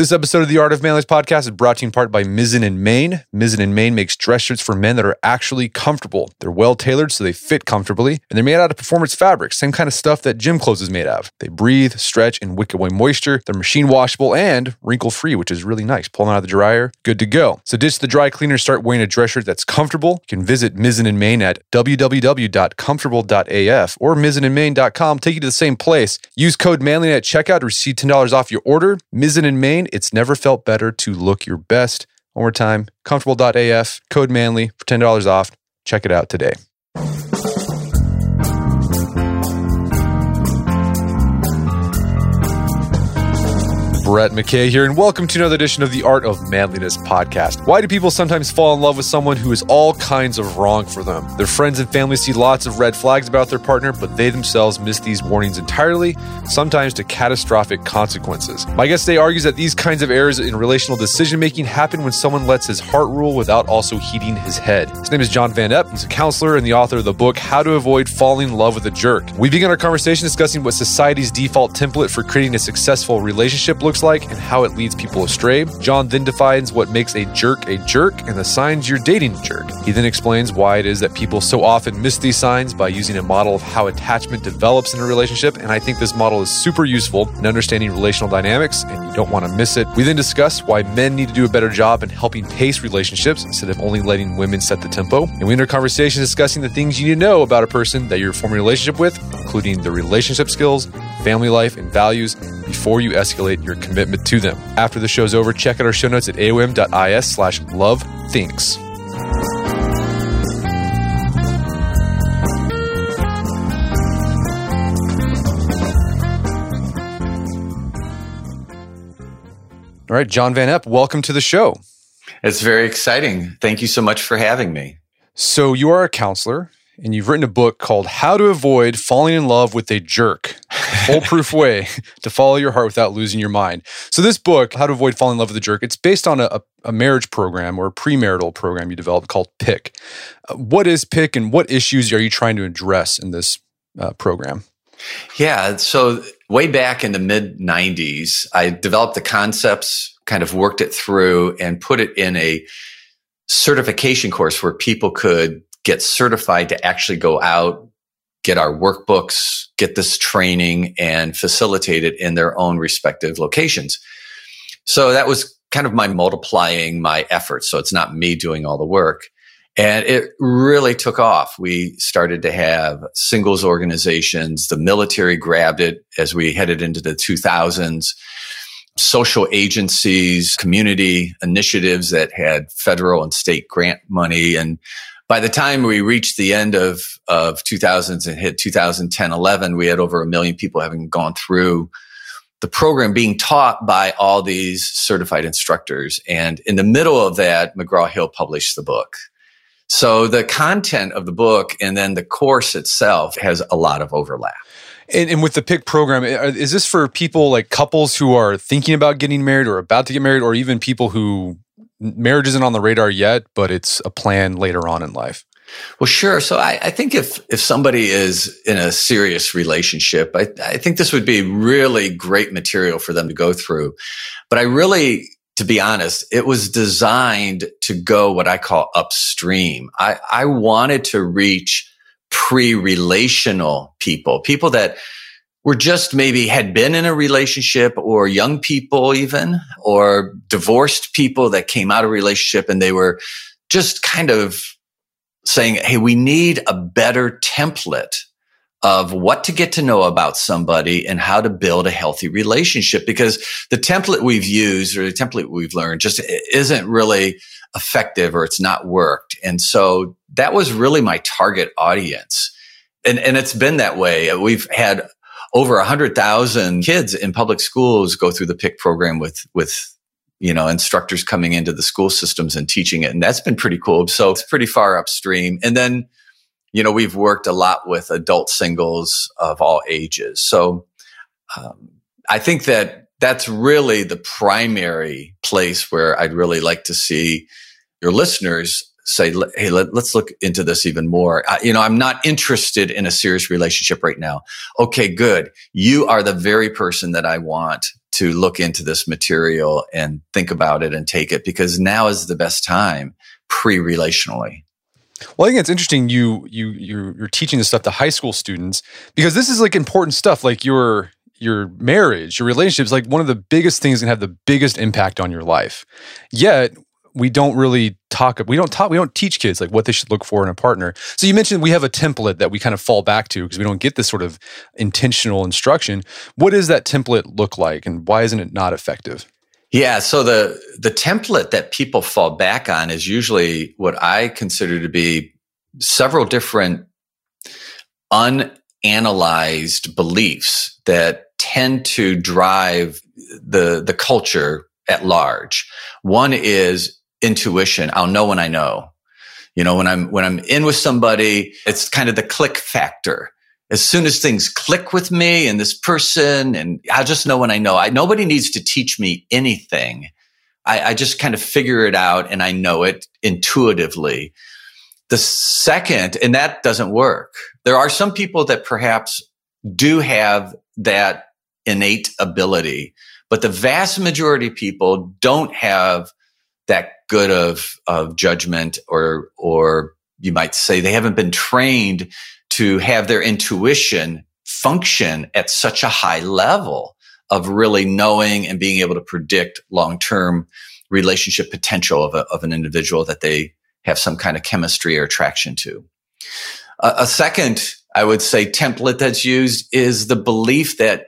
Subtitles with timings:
[0.00, 2.24] This episode of the Art of Manliness podcast is brought to you in part by
[2.24, 3.22] Mizzen and Main.
[3.34, 6.32] Mizzen and Main makes dress shirts for men that are actually comfortable.
[6.40, 9.72] They're well tailored so they fit comfortably, and they're made out of performance fabric, same
[9.72, 11.30] kind of stuff that gym clothes is made of.
[11.40, 13.42] They breathe, stretch, and wick away moisture.
[13.44, 16.08] They're machine washable and wrinkle free, which is really nice.
[16.08, 17.60] Pull them out of the dryer, good to go.
[17.66, 20.20] So ditch the dry cleaner, start wearing a dress shirt that's comfortable.
[20.22, 25.18] You can visit Mizzen and Main at www.comfortable.af or mizzenandmain.com.
[25.18, 26.18] Take you to the same place.
[26.36, 28.98] Use code MANLY at checkout to receive $10 off your order.
[29.14, 32.06] Mizzen and Main, it's never felt better to look your best.
[32.32, 35.50] One more time, comfortable.af, code manly for $10 off.
[35.84, 36.52] Check it out today.
[44.10, 47.64] Brett McKay here, and welcome to another edition of the Art of Manliness podcast.
[47.64, 50.84] Why do people sometimes fall in love with someone who is all kinds of wrong
[50.84, 51.24] for them?
[51.36, 54.80] Their friends and family see lots of red flags about their partner, but they themselves
[54.80, 58.66] miss these warnings entirely, sometimes to catastrophic consequences.
[58.70, 62.10] My guest today argues that these kinds of errors in relational decision making happen when
[62.10, 64.90] someone lets his heart rule without also heating his head.
[64.90, 65.88] His name is John Van Epp.
[65.88, 68.74] He's a counselor and the author of the book How to Avoid Falling in Love
[68.74, 69.30] with a Jerk.
[69.38, 73.99] We begin our conversation discussing what society's default template for creating a successful relationship looks
[74.02, 75.64] like and how it leads people astray.
[75.80, 79.42] John then defines what makes a jerk a jerk and the signs you're dating a
[79.42, 79.70] jerk.
[79.84, 83.16] He then explains why it is that people so often miss these signs by using
[83.16, 85.56] a model of how attachment develops in a relationship.
[85.56, 89.30] And I think this model is super useful in understanding relational dynamics, and you don't
[89.30, 89.86] want to miss it.
[89.96, 93.44] We then discuss why men need to do a better job in helping pace relationships
[93.44, 95.26] instead of only letting women set the tempo.
[95.26, 98.08] And we end our conversation discussing the things you need to know about a person
[98.08, 100.86] that you're forming a relationship with, including the relationship skills,
[101.22, 102.34] family life, and values
[102.66, 104.56] before you escalate your commitment to them.
[104.76, 108.78] After the show's over, check out our show notes at aom.is slash love thinks.
[120.08, 121.74] All right, John Van Epp, welcome to the show.
[122.42, 123.56] It's very exciting.
[123.60, 124.98] Thank you so much for having me.
[125.34, 126.70] So, you are a counselor
[127.02, 130.56] and you've written a book called How to Avoid Falling in Love with a Jerk
[131.06, 131.88] Foolproof Way
[132.22, 133.82] to Follow Your Heart Without Losing Your Mind.
[134.10, 136.40] So, this book, How to Avoid Falling in Love with a Jerk, it's based on
[136.40, 139.96] a, a marriage program or a premarital program you developed called PICK.
[140.48, 143.58] Uh, what is PICK and what issues are you trying to address in this
[143.98, 144.64] uh, program?
[145.38, 145.76] Yeah.
[145.76, 150.92] So, way back in the mid 90s, I developed the concepts, kind of worked it
[150.92, 152.64] through, and put it in a
[153.48, 157.88] certification course where people could get certified to actually go out,
[158.42, 163.98] get our workbooks, get this training and facilitate it in their own respective locations.
[164.84, 167.70] So that was kind of my multiplying my efforts.
[167.70, 169.28] So it's not me doing all the work.
[169.76, 171.54] And it really took off.
[171.58, 174.66] We started to have singles organizations.
[174.66, 178.14] The military grabbed it as we headed into the 2000s.
[178.98, 184.56] Social agencies, community initiatives that had federal and state grant money.
[184.56, 184.78] And
[185.30, 189.86] by the time we reached the end of, of 2000s and hit 2010, 11, we
[189.86, 191.88] had over a million people having gone through
[192.60, 196.18] the program being taught by all these certified instructors.
[196.26, 199.14] And in the middle of that, McGraw Hill published the book.
[199.86, 204.12] So the content of the book and then the course itself has a lot of
[204.12, 204.54] overlap.
[205.14, 208.56] And, and, with the PICK program, uh, is this for people like couples who are
[208.56, 211.56] thinking about getting married or about to get married, or even people who
[212.00, 215.44] marriage isn't on the radar yet, but it's a plan later on in life?
[216.00, 216.40] Well, sure.
[216.40, 220.96] So I, I, think if if somebody is in a serious relationship, I, I think
[220.96, 223.94] this would be really great material for them to go through.
[224.48, 229.90] But I really, to be honest, it was designed to go what I call upstream.
[229.98, 231.88] I, I wanted to reach
[232.30, 234.96] pre-relational people, people that
[235.64, 241.50] were just maybe had been in a relationship or young people even or divorced people
[241.50, 243.20] that came out of relationship and they were
[243.68, 244.62] just kind of
[245.44, 248.24] saying, Hey, we need a better template
[248.82, 253.04] of what to get to know about somebody and how to build a healthy relationship
[253.06, 256.20] because the template we've used or the template we've learned just
[256.52, 257.38] isn't really
[257.76, 259.36] effective or it's not worked.
[259.44, 262.56] And so that was really my target audience.
[263.04, 264.34] And, and it's been that way.
[264.34, 265.06] We've had
[265.52, 269.94] over a hundred thousand kids in public schools go through the PICK program with, with,
[270.38, 273.10] you know, instructors coming into the school systems and teaching it.
[273.10, 274.06] And that's been pretty cool.
[274.08, 275.58] So it's pretty far upstream.
[275.62, 276.08] And then,
[276.72, 280.42] you know, we've worked a lot with adult singles of all ages.
[280.42, 280.86] So,
[281.56, 281.90] um,
[282.28, 287.48] I think that that's really the primary place where I'd really like to see
[288.00, 291.44] your listeners say, hey, let, us look into this even more.
[291.48, 294.42] I, you know, I'm not interested in a serious relationship right now.
[294.78, 295.50] Okay, good.
[295.72, 300.50] You are the very person that I want to look into this material and think
[300.50, 303.14] about it and take it because now is the best time
[303.48, 304.64] pre-relationally.
[305.36, 308.32] Well, I think it's interesting you you you're, you're teaching this stuff to high school
[308.32, 308.82] students
[309.14, 311.10] because this is like important stuff like your
[311.40, 315.20] your marriage, your relationships like one of the biggest things that have the biggest impact
[315.20, 315.84] on your life.
[316.32, 316.72] Yet,
[317.14, 320.10] we don't really talk we don't talk we don't teach kids like what they should
[320.10, 320.94] look for in a partner.
[321.16, 323.58] So you mentioned we have a template that we kind of fall back to because
[323.58, 324.38] we don't get this sort of
[324.74, 326.02] intentional instruction.
[326.36, 329.26] What does that template look like and why isn't it not effective?
[329.72, 334.80] Yeah so the the template that people fall back on is usually what i consider
[334.80, 335.32] to be
[335.78, 336.86] several different
[338.12, 343.00] unanalyzed beliefs that tend to drive
[343.42, 345.70] the the culture at large.
[346.02, 347.90] One is intuition.
[347.92, 348.90] I'll know when I know.
[349.54, 353.30] You know, when I'm when I'm in with somebody, it's kind of the click factor.
[353.70, 357.50] As soon as things click with me and this person, and I just know when
[357.50, 357.76] I know.
[357.76, 360.08] I nobody needs to teach me anything.
[360.64, 364.32] I, I just kind of figure it out and I know it intuitively.
[365.08, 367.34] The second, and that doesn't work.
[367.64, 369.22] There are some people that perhaps
[369.74, 371.24] do have that
[371.66, 372.94] innate ability,
[373.28, 376.10] but the vast majority of people don't have
[376.68, 382.12] that good of, of judgment or, or you might say they haven't been trained
[382.50, 386.96] to have their intuition function at such a high level
[387.28, 390.46] of really knowing and being able to predict long-term
[390.88, 395.04] relationship potential of, a, of an individual that they have some kind of chemistry or
[395.04, 395.84] attraction to.
[396.80, 401.06] A, a second, I would say, template that's used is the belief that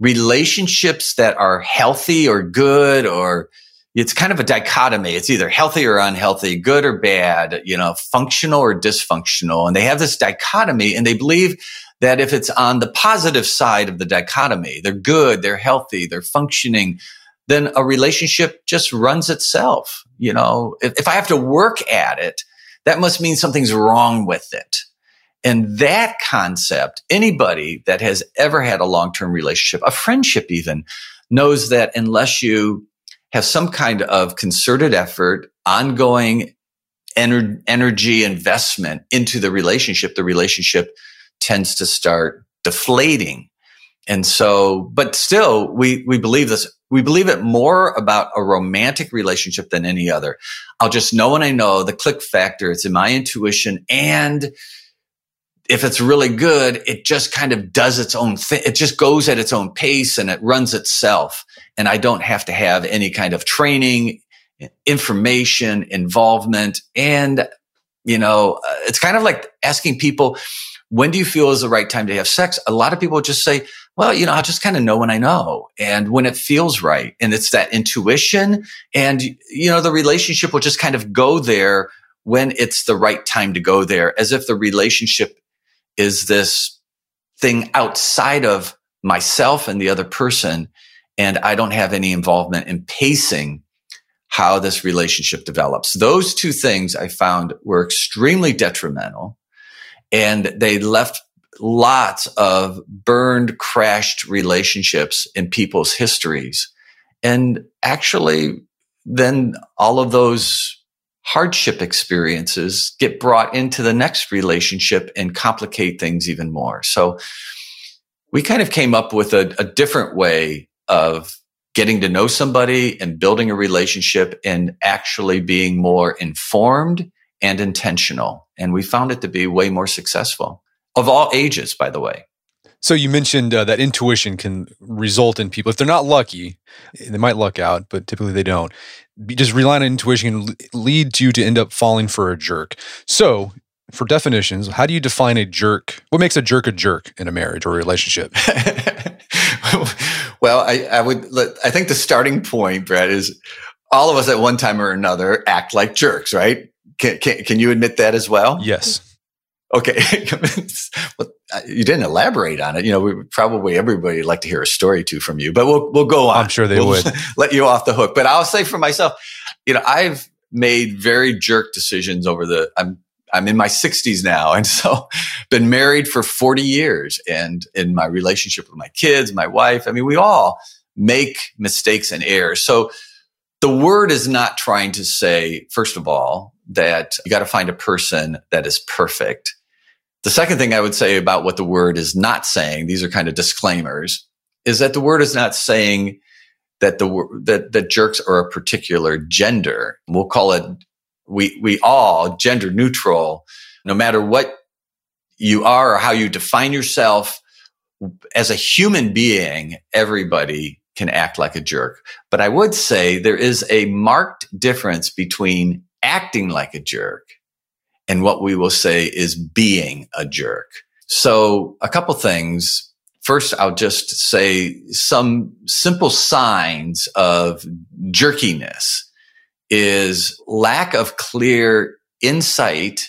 [0.00, 3.50] relationships that are healthy or good or
[3.94, 5.14] it's kind of a dichotomy.
[5.14, 9.66] It's either healthy or unhealthy, good or bad, you know, functional or dysfunctional.
[9.66, 11.64] And they have this dichotomy and they believe
[12.00, 16.22] that if it's on the positive side of the dichotomy, they're good, they're healthy, they're
[16.22, 16.98] functioning,
[17.46, 20.02] then a relationship just runs itself.
[20.18, 22.42] You know, if, if I have to work at it,
[22.84, 24.78] that must mean something's wrong with it.
[25.44, 30.84] And that concept, anybody that has ever had a long-term relationship, a friendship even,
[31.30, 32.86] knows that unless you
[33.34, 36.54] have some kind of concerted effort, ongoing
[37.18, 40.94] ener- energy investment into the relationship, the relationship
[41.40, 43.50] tends to start deflating.
[44.06, 46.72] And so, but still, we, we believe this.
[46.90, 50.36] We believe it more about a romantic relationship than any other.
[50.78, 52.70] I'll just know when I know the click factor.
[52.70, 53.84] It's in my intuition.
[53.90, 54.52] And
[55.68, 58.60] if it's really good, it just kind of does its own thing.
[58.66, 61.44] It just goes at its own pace and it runs itself.
[61.76, 64.20] And I don't have to have any kind of training,
[64.84, 66.80] information, involvement.
[66.94, 67.48] And,
[68.04, 70.36] you know, uh, it's kind of like asking people,
[70.90, 72.58] when do you feel is the right time to have sex?
[72.66, 73.66] A lot of people just say,
[73.96, 76.82] well, you know, I just kind of know when I know and when it feels
[76.82, 77.14] right.
[77.20, 78.64] And it's that intuition.
[78.94, 81.90] And, you know, the relationship will just kind of go there
[82.24, 85.38] when it's the right time to go there, as if the relationship
[85.96, 86.80] is this
[87.40, 90.68] thing outside of myself and the other person.
[91.18, 93.62] And I don't have any involvement in pacing
[94.28, 95.92] how this relationship develops.
[95.92, 99.38] Those two things I found were extremely detrimental
[100.10, 101.20] and they left
[101.60, 106.72] lots of burned, crashed relationships in people's histories.
[107.22, 108.62] And actually,
[109.04, 110.83] then all of those
[111.24, 116.82] hardship experiences get brought into the next relationship and complicate things even more.
[116.82, 117.18] So
[118.30, 121.36] we kind of came up with a, a different way of
[121.74, 127.10] getting to know somebody and building a relationship and actually being more informed
[127.42, 128.46] and intentional.
[128.58, 130.62] And we found it to be way more successful
[130.94, 132.26] of all ages, by the way.
[132.80, 136.58] So you mentioned uh, that intuition can result in people if they're not lucky,
[137.00, 138.72] they might luck out, but typically they don't.
[139.26, 142.74] Just relying on intuition can lead you to end up falling for a jerk.
[143.06, 143.52] So,
[143.92, 146.02] for definitions, how do you define a jerk?
[146.10, 148.32] What makes a jerk a jerk in a marriage or a relationship?
[150.40, 151.26] well, I, I would.
[151.64, 153.40] I think the starting point, Brett, is
[153.92, 156.68] all of us at one time or another act like jerks, right?
[156.98, 158.58] Can, can, can you admit that as well?
[158.60, 159.13] Yes.
[159.74, 160.26] Okay.
[161.18, 162.84] well, uh, you didn't elaborate on it.
[162.84, 165.66] You know, we probably everybody would like to hear a story too from you, but
[165.66, 166.36] we'll, we'll go on.
[166.44, 169.14] I'm sure they we'll would let you off the hook, but I'll say for myself,
[169.66, 172.98] you know, I've made very jerk decisions over the, I'm,
[173.32, 174.52] I'm in my 60s now.
[174.52, 175.08] And so
[175.50, 179.90] been married for 40 years and in my relationship with my kids, my wife, I
[179.90, 180.60] mean, we all
[180.96, 182.64] make mistakes and errors.
[182.64, 182.92] So
[183.60, 187.68] the word is not trying to say, first of all, that you got to find
[187.68, 189.54] a person that is perfect.
[190.24, 193.10] The second thing I would say about what the word is not saying, these are
[193.10, 194.26] kind of disclaimers,
[194.64, 196.20] is that the word is not saying
[196.80, 199.98] that the that that jerks are a particular gender.
[200.08, 200.64] We'll call it
[201.28, 203.44] we we all gender neutral,
[203.84, 204.54] no matter what
[205.36, 207.40] you are or how you define yourself
[208.34, 212.04] as a human being, everybody can act like a jerk.
[212.30, 217.28] But I would say there is a marked difference between acting like a jerk
[218.08, 220.70] and what we will say is being a jerk.
[221.06, 222.90] So a couple things.
[223.22, 227.64] First, I'll just say some simple signs of
[228.10, 229.10] jerkiness
[229.70, 233.08] is lack of clear insight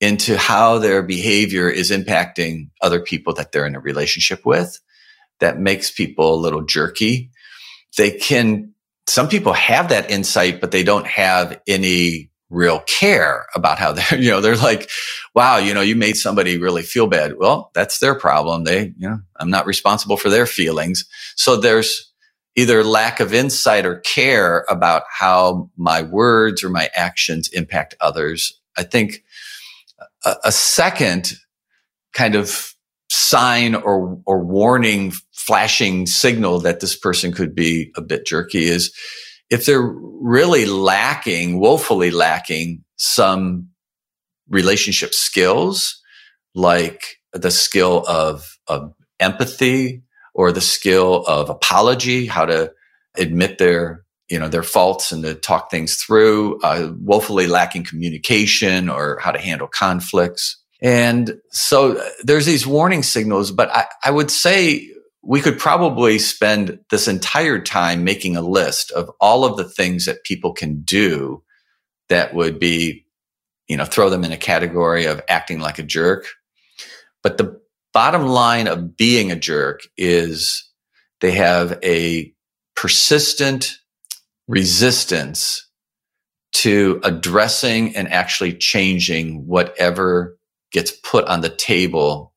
[0.00, 4.78] into how their behavior is impacting other people that they're in a relationship with.
[5.40, 7.30] That makes people a little jerky.
[7.96, 8.72] They can,
[9.06, 14.18] some people have that insight, but they don't have any real care about how they're,
[14.18, 14.90] you know, they're like,
[15.34, 17.36] wow, you know, you made somebody really feel bad.
[17.38, 18.64] Well, that's their problem.
[18.64, 21.04] They, you know, I'm not responsible for their feelings.
[21.36, 22.12] So there's
[22.56, 28.58] either lack of insight or care about how my words or my actions impact others.
[28.78, 29.22] I think
[30.24, 31.32] a, a second
[32.14, 32.72] kind of
[33.10, 38.92] sign or, or warning flashing signal that this person could be a bit jerky is
[39.50, 43.68] if they're really lacking, woefully lacking some
[44.48, 46.00] relationship skills,
[46.54, 50.02] like the skill of, of empathy
[50.34, 52.72] or the skill of apology, how to
[53.16, 58.88] admit their you know their faults and to talk things through uh, woefully lacking communication
[58.88, 60.60] or how to handle conflicts.
[60.82, 64.90] And so uh, there's these warning signals but I, I would say
[65.26, 70.04] we could probably spend this entire time making a list of all of the things
[70.04, 71.42] that people can do
[72.08, 73.04] that would be
[73.66, 76.26] you know throw them in a category of acting like a jerk.
[77.22, 77.60] But the
[77.92, 80.70] bottom line of being a jerk is
[81.20, 82.32] they have a
[82.76, 83.78] persistent
[84.46, 85.68] resistance
[86.52, 90.38] to addressing and actually changing whatever
[90.70, 92.32] gets put on the table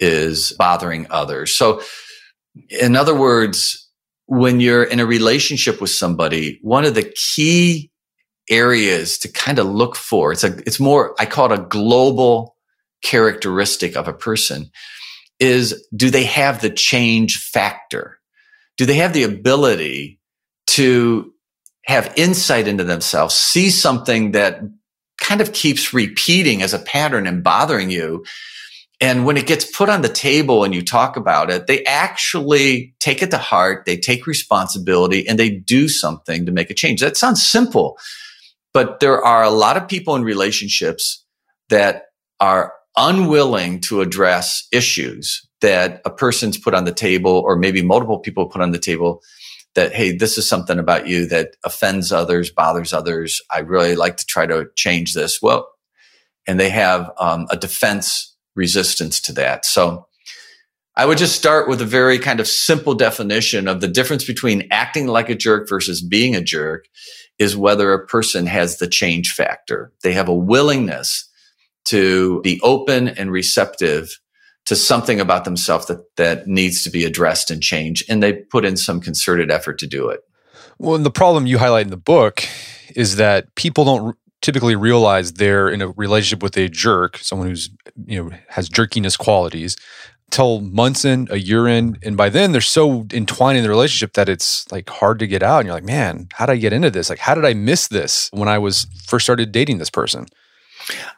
[0.00, 1.54] is bothering others.
[1.54, 1.82] So,
[2.68, 3.88] in other words,
[4.26, 7.90] when you're in a relationship with somebody, one of the key
[8.48, 12.56] areas to kind of look for, it's a, it's more, I call it a global
[13.02, 14.70] characteristic of a person
[15.38, 18.18] is do they have the change factor?
[18.76, 20.20] Do they have the ability
[20.68, 21.32] to
[21.84, 24.60] have insight into themselves, see something that
[25.20, 28.24] kind of keeps repeating as a pattern and bothering you.
[29.00, 32.94] And when it gets put on the table and you talk about it, they actually
[33.00, 33.86] take it to heart.
[33.86, 37.00] They take responsibility and they do something to make a change.
[37.00, 37.98] That sounds simple,
[38.74, 41.24] but there are a lot of people in relationships
[41.70, 42.06] that
[42.40, 48.18] are unwilling to address issues that a person's put on the table or maybe multiple
[48.18, 49.22] people put on the table
[49.74, 53.40] that, hey, this is something about you that offends others, bothers others.
[53.50, 55.40] I really like to try to change this.
[55.40, 55.68] Well,
[56.46, 58.29] and they have um, a defense
[58.60, 59.64] resistance to that.
[59.64, 60.06] So
[60.94, 64.68] I would just start with a very kind of simple definition of the difference between
[64.70, 66.84] acting like a jerk versus being a jerk
[67.38, 69.92] is whether a person has the change factor.
[70.02, 71.26] They have a willingness
[71.86, 74.10] to be open and receptive
[74.66, 78.04] to something about themselves that, that needs to be addressed and changed.
[78.10, 80.20] And they put in some concerted effort to do it.
[80.78, 82.44] Well, and the problem you highlight in the book
[82.94, 87.70] is that people don't typically realize they're in a relationship with a jerk, someone who's,
[88.06, 89.76] you know, has jerkiness qualities
[90.30, 91.98] till months in, a year in.
[92.02, 95.42] And by then they're so entwined in the relationship that it's like hard to get
[95.42, 95.58] out.
[95.58, 97.10] And you're like, man, how did I get into this?
[97.10, 100.26] Like, how did I miss this when I was first started dating this person?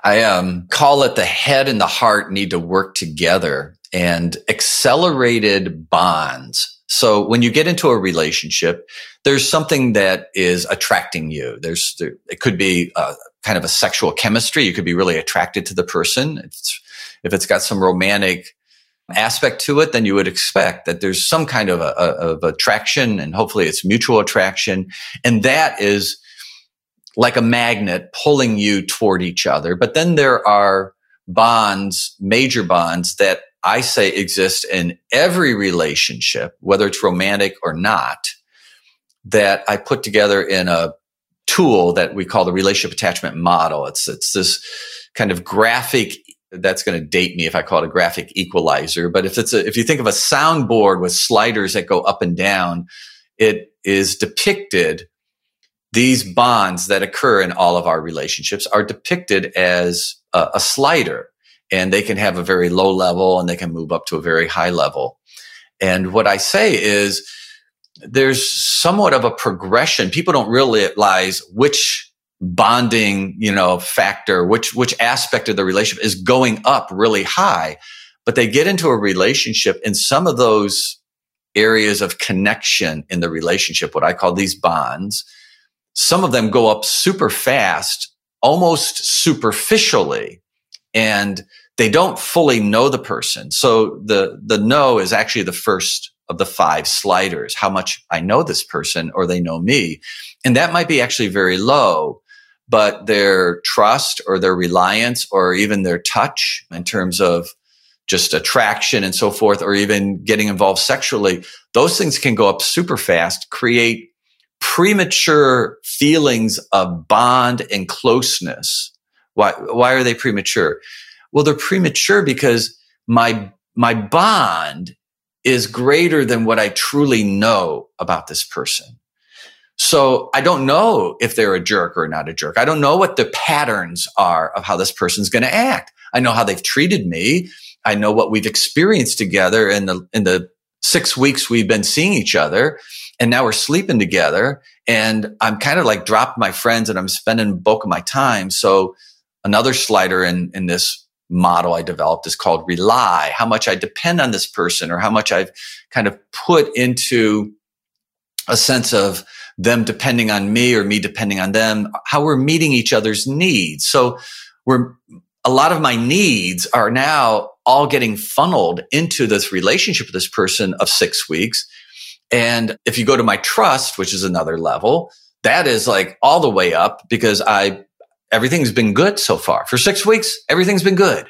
[0.03, 5.89] I um, call it the head and the heart need to work together and accelerated
[5.89, 6.82] bonds.
[6.93, 8.91] So when you get into a relationship,
[9.25, 11.59] there's something that is attracting you.
[11.59, 14.65] There's, there, it could be a, kind of a sexual chemistry.
[14.65, 16.37] You could be really attracted to the person.
[16.37, 16.79] It's,
[17.25, 18.55] if it's got some romantic
[19.15, 23.19] aspect to it, then you would expect that there's some kind of, a, of attraction
[23.19, 24.91] and hopefully it's mutual attraction.
[25.25, 26.19] And that is
[27.17, 29.77] like a magnet pulling you toward each other.
[29.77, 30.93] But then there are
[31.27, 38.29] bonds, major bonds that I say exist in every relationship, whether it's romantic or not,
[39.25, 40.95] that I put together in a
[41.47, 43.87] tool that we call the relationship attachment model.
[43.87, 44.65] It's, it's this
[45.15, 46.15] kind of graphic
[46.51, 49.09] that's going to date me if I call it a graphic equalizer.
[49.09, 52.23] But if it's a, if you think of a soundboard with sliders that go up
[52.23, 52.87] and down,
[53.39, 55.09] it is depicted
[55.93, 61.29] these bonds that occur in all of our relationships are depicted as a, a slider
[61.73, 64.23] and they can have a very low level and they can move up to a
[64.23, 65.19] very high level.
[65.81, 67.29] And what I say is
[67.97, 70.11] there's somewhat of a progression.
[70.11, 72.11] People don't realize which
[72.41, 77.79] bonding, you know, factor, which, which aspect of the relationship is going up really high,
[78.27, 80.99] but they get into a relationship and some of those
[81.55, 85.25] areas of connection in the relationship, what I call these bonds,
[85.95, 90.43] some of them go up super fast, almost superficially,
[90.95, 91.45] and
[91.83, 93.51] they don't fully know the person.
[93.51, 98.21] So the, the know is actually the first of the five sliders, how much I
[98.21, 100.01] know this person or they know me.
[100.45, 102.23] And that might be actually very low,
[102.69, 107.49] but their trust or their reliance or even their touch in terms of
[108.07, 111.43] just attraction and so forth, or even getting involved sexually,
[111.75, 114.11] those things can go up super fast, create
[114.61, 118.93] premature feelings of bond and closeness.
[119.35, 120.79] Why, why are they premature?
[121.33, 124.97] Well, they're premature because my, my bond
[125.45, 128.99] is greater than what I truly know about this person.
[129.77, 132.59] So I don't know if they're a jerk or not a jerk.
[132.59, 135.93] I don't know what the patterns are of how this person's going to act.
[136.15, 137.49] I know how they've treated me.
[137.85, 140.51] I know what we've experienced together in the, in the
[140.83, 142.79] six weeks we've been seeing each other.
[143.19, 147.09] And now we're sleeping together and I'm kind of like dropped my friends and I'm
[147.09, 148.51] spending bulk of my time.
[148.51, 148.95] So
[149.45, 151.02] another slider in, in this
[151.33, 155.11] model I developed is called rely, how much I depend on this person or how
[155.11, 155.51] much I've
[155.91, 157.53] kind of put into
[158.49, 159.25] a sense of
[159.59, 163.87] them depending on me or me depending on them, how we're meeting each other's needs.
[163.87, 164.19] So
[164.67, 164.95] we're,
[165.45, 170.29] a lot of my needs are now all getting funneled into this relationship with this
[170.29, 171.67] person of six weeks.
[172.31, 175.13] And if you go to my trust, which is another level,
[175.43, 177.85] that is like all the way up because I
[178.33, 179.67] everything's been good so far.
[179.67, 181.29] For six weeks, everything's been good.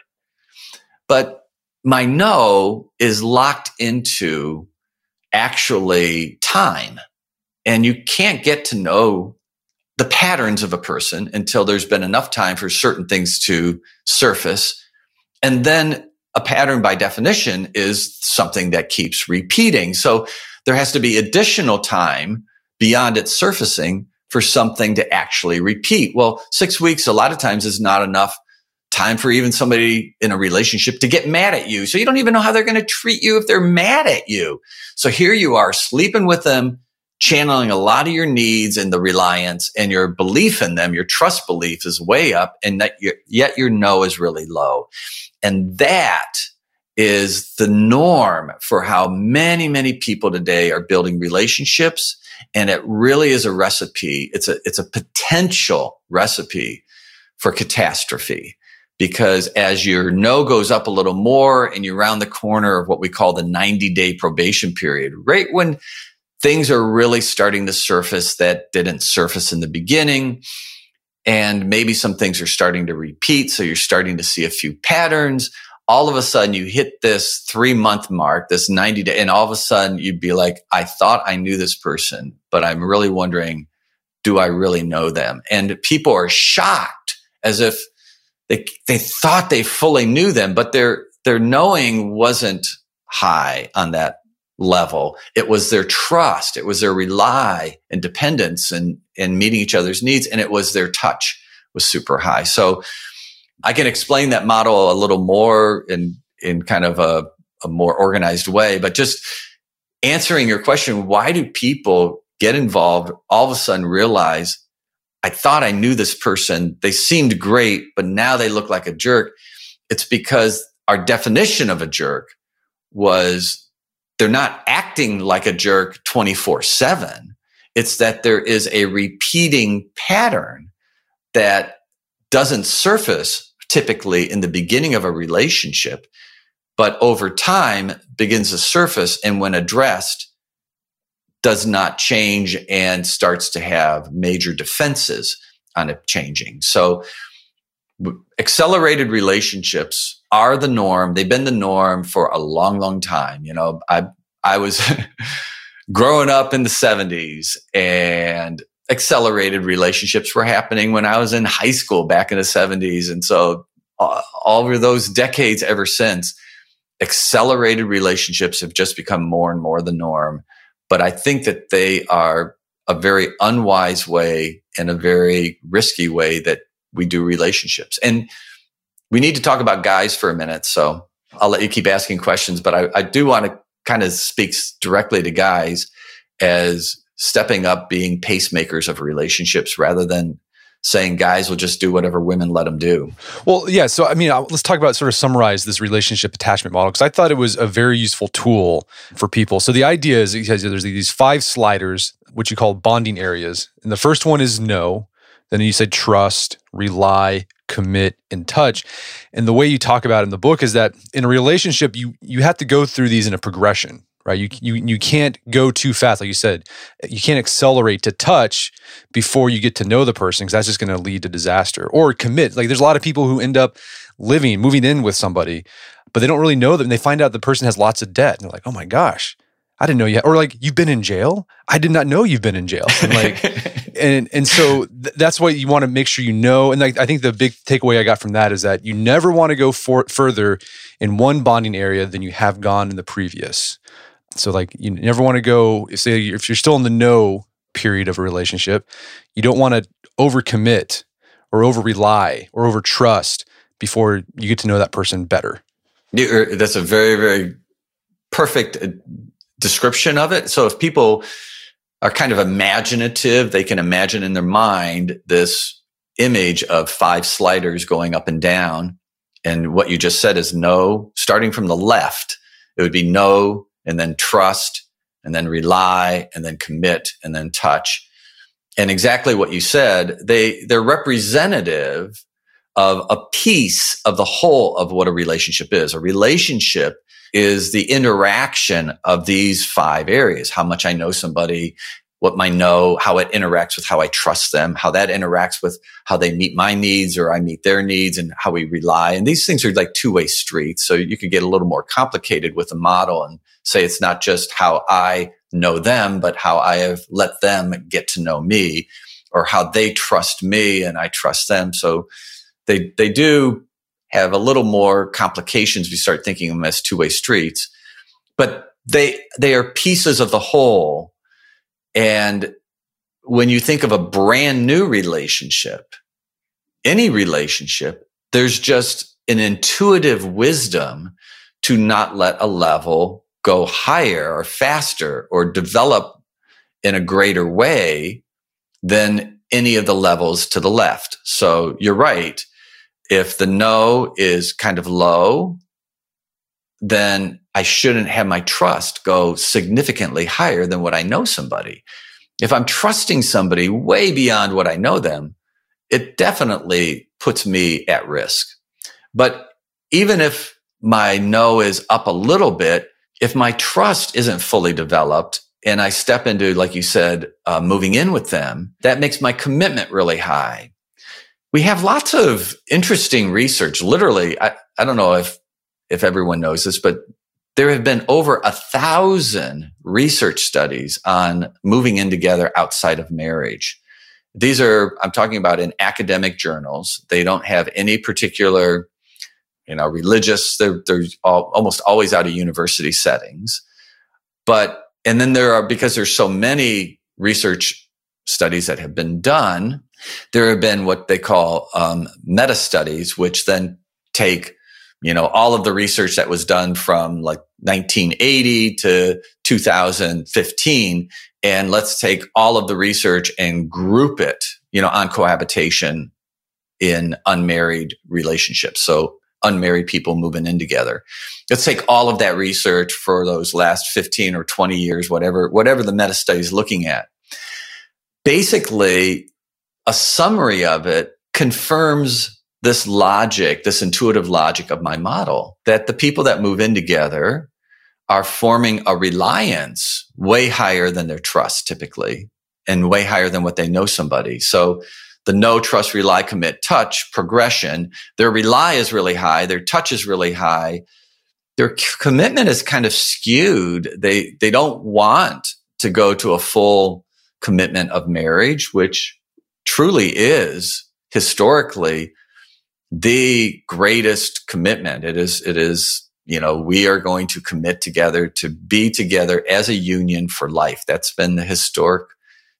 [1.09, 1.43] But
[1.85, 4.69] my know is locked into
[5.33, 7.01] actually time.
[7.67, 9.37] And you can't get to know
[9.99, 14.81] the patterns of a person until there's been enough time for certain things to surface.
[15.43, 19.95] And then a pattern by definition is something that keeps repeating.
[19.95, 20.27] So
[20.65, 22.45] there has to be additional time
[22.79, 26.17] beyond its surfacing for something to actually repeat.
[26.17, 28.35] Well, six weeks a lot of times is not enough
[28.91, 31.85] time for even somebody in a relationship to get mad at you.
[31.85, 34.29] So you don't even know how they're going to treat you if they're mad at
[34.29, 34.61] you.
[34.97, 36.81] So here you are sleeping with them,
[37.21, 41.05] channeling a lot of your needs and the reliance and your belief in them, your
[41.05, 42.95] trust belief is way up and that
[43.27, 44.89] yet your know is really low.
[45.43, 46.33] And that
[46.97, 52.17] is the norm for how many, many people today are building relationships.
[52.55, 54.31] And it really is a recipe.
[54.33, 56.85] It's a, it's a potential recipe
[57.39, 58.57] for catastrophe
[58.99, 62.89] because as your know goes up a little more and you're around the corner of
[62.89, 65.79] what we call the 90 day probation period, right when
[66.41, 70.43] things are really starting to surface that didn't surface in the beginning.
[71.25, 73.51] And maybe some things are starting to repeat.
[73.51, 75.51] So you're starting to see a few patterns
[75.89, 79.45] all of a sudden you hit this three month mark, this 90 day, and all
[79.45, 83.11] of a sudden you'd be like, I thought I knew this person, but I'm really
[83.11, 83.67] wondering,
[84.25, 85.43] do I really know them?
[85.51, 87.79] And people are shocked as if
[88.49, 92.67] they, they thought they fully knew them, but their, their knowing wasn't
[93.07, 94.19] high on that
[94.59, 95.17] level.
[95.35, 96.57] It was their trust.
[96.57, 100.27] It was their rely and dependence and, and meeting each other's needs.
[100.27, 101.41] And it was their touch
[101.75, 102.45] was super high.
[102.45, 102.83] So
[103.65, 107.27] I can explain that model a little more in, in kind of a,
[107.65, 109.25] a more organized way, but just
[110.03, 114.59] answering your question, why do people get involved all of a sudden realize
[115.23, 116.77] I thought I knew this person.
[116.83, 119.33] They seemed great, but now they look like a jerk.
[119.89, 122.31] It's because our definition of a jerk
[122.91, 123.69] was
[124.19, 127.37] they're not acting like a jerk 24 seven.
[127.75, 130.71] It's that there is a repeating pattern
[131.35, 131.77] that
[132.31, 136.07] doesn't surface typically in the beginning of a relationship,
[136.77, 140.31] but over time begins to surface and when addressed,
[141.43, 145.39] does not change and starts to have major defenses
[145.75, 146.61] on it changing.
[146.61, 147.03] So
[148.39, 151.15] accelerated relationships are the norm.
[151.15, 153.45] They've been the norm for a long, long time.
[153.45, 154.09] You know, I,
[154.45, 154.83] I was
[155.93, 161.71] growing up in the seventies and accelerated relationships were happening when I was in high
[161.71, 163.11] school back in the 70s.
[163.11, 163.67] And so
[163.99, 166.35] uh, all of those decades ever since,
[167.01, 170.45] accelerated relationships have just become more and more the norm.
[170.89, 172.57] But I think that they are
[172.89, 176.61] a very unwise way and a very risky way that
[176.93, 177.99] we do relationships.
[178.03, 178.29] And
[179.11, 180.67] we need to talk about guys for a minute.
[180.67, 184.13] So I'll let you keep asking questions, but I, I do want to kind of
[184.13, 185.91] speak directly to guys
[186.41, 190.41] as stepping up, being pacemakers of relationships rather than
[190.83, 193.13] saying guys will just do whatever women let them do.
[193.47, 193.87] Well, yeah.
[193.87, 197.03] So, I mean, uh, let's talk about sort of summarize this relationship attachment model because
[197.03, 199.61] I thought it was a very useful tool for people.
[199.61, 203.69] So, the idea is there's these five sliders, which you call bonding areas.
[203.85, 205.07] And the first one is know.
[205.51, 208.85] Then you said trust, rely, commit, and touch.
[209.33, 211.95] And the way you talk about it in the book is that in a relationship,
[211.95, 214.39] you you have to go through these in a progression right?
[214.39, 216.21] You, you, you can't go too fast.
[216.21, 216.65] Like you said,
[217.09, 218.73] you can't accelerate to touch
[219.13, 221.89] before you get to know the person because that's just going to lead to disaster
[221.91, 222.57] or commit.
[222.57, 223.79] Like there's a lot of people who end up
[224.19, 225.65] living, moving in with somebody,
[226.13, 226.87] but they don't really know them.
[226.87, 228.85] And they find out the person has lots of debt and they're like, oh my
[228.85, 229.37] gosh,
[229.83, 230.17] I didn't know you.
[230.17, 231.49] Had, or like you've been in jail.
[231.67, 232.87] I did not know you've been in jail.
[233.03, 233.45] And like,
[234.01, 236.71] and and so th- that's what you want to make sure you know.
[236.71, 239.33] And like, I think the big takeaway I got from that is that you never
[239.33, 240.61] want to go for, further
[241.01, 243.81] in one bonding area than you have gone in the previous.
[244.39, 248.09] So like you never want to go say if you're still in the know period
[248.09, 248.89] of a relationship,
[249.35, 251.05] you don't want to overcommit
[251.51, 255.63] or over rely or over trust before you get to know that person better.
[256.13, 257.55] That's a very very
[258.31, 258.89] perfect uh,
[259.61, 260.51] description of it.
[260.51, 261.25] So if people
[262.03, 265.81] are kind of imaginative, they can imagine in their mind this
[266.19, 268.99] image of five sliders going up and down.
[269.45, 272.39] And what you just said is know, starting from the left,
[272.77, 274.87] it would be know, and then trust
[275.25, 278.09] and then rely and then commit and then touch.
[278.79, 282.25] And exactly what you said, they, they're representative
[282.77, 285.93] of a piece of the whole of what a relationship is.
[285.93, 286.97] A relationship
[287.33, 290.51] is the interaction of these five areas.
[290.51, 291.77] How much I know somebody,
[292.23, 295.81] what my know, how it interacts with how I trust them, how that interacts with
[296.05, 299.11] how they meet my needs or I meet their needs and how we rely.
[299.11, 300.87] And these things are like two way streets.
[300.87, 304.23] So you could get a little more complicated with the model and say it's not
[304.23, 308.89] just how I know them, but how I have let them get to know me
[309.33, 311.73] or how they trust me and I trust them.
[311.73, 312.07] So
[312.69, 313.65] they, they do
[314.13, 315.91] have a little more complications.
[315.91, 317.69] We start thinking of them as two way streets,
[318.37, 321.12] but they, they are pieces of the whole
[321.95, 322.55] and
[323.25, 325.95] when you think of a brand new relationship,
[326.85, 331.15] any relationship, there's just an intuitive wisdom
[331.63, 336.21] to not let a level go higher or faster or develop
[336.83, 338.25] in a greater way
[338.83, 341.19] than any of the levels to the left.
[341.25, 342.45] So you're right.
[343.11, 345.59] If the know is kind of low,
[346.83, 351.85] then I shouldn't have my trust go significantly higher than what I know somebody.
[352.43, 355.37] If I'm trusting somebody way beyond what I know them,
[355.91, 358.49] it definitely puts me at risk.
[359.15, 359.51] But
[359.93, 362.89] even if my know is up a little bit,
[363.21, 367.95] if my trust isn't fully developed and I step into, like you said, uh, moving
[367.95, 370.73] in with them, that makes my commitment really high.
[371.53, 373.83] We have lots of interesting research.
[373.83, 375.39] Literally, I, I don't know if
[375.93, 377.01] if everyone knows this, but
[377.55, 383.79] there have been over a thousand research studies on moving in together outside of marriage.
[384.35, 387.05] These are, I'm talking about in academic journals.
[387.11, 388.89] They don't have any particular,
[389.69, 393.61] you know, religious, they're, they're all, almost always out of university settings.
[394.47, 397.87] But, and then there are, because there's so many research
[398.25, 399.83] studies that have been done,
[400.33, 403.79] there have been what they call um, meta studies, which then
[404.15, 404.55] take
[405.03, 411.09] you know, all of the research that was done from like 1980 to 2015.
[411.43, 416.13] And let's take all of the research and group it, you know, on cohabitation
[416.79, 418.81] in unmarried relationships.
[418.81, 421.03] So unmarried people moving in together.
[421.51, 425.83] Let's take all of that research for those last 15 or 20 years, whatever, whatever
[425.83, 427.07] the meta study is looking at.
[428.25, 429.29] Basically,
[429.87, 435.93] a summary of it confirms this logic, this intuitive logic of my model that the
[435.93, 437.49] people that move in together
[438.09, 442.29] are forming a reliance way higher than their trust typically
[442.69, 444.39] and way higher than what they know somebody.
[444.39, 444.83] So
[445.25, 449.47] the know trust, rely, commit, touch progression, their rely is really high.
[449.47, 450.83] Their touch is really high.
[451.57, 453.89] Their commitment is kind of skewed.
[453.99, 455.49] They, they don't want
[455.81, 457.05] to go to a full
[457.41, 459.19] commitment of marriage, which
[459.65, 462.13] truly is historically
[462.93, 465.03] the greatest commitment.
[465.03, 469.43] It is, it is, you know, we are going to commit together to be together
[469.51, 470.85] as a union for life.
[470.87, 472.07] That's been the historic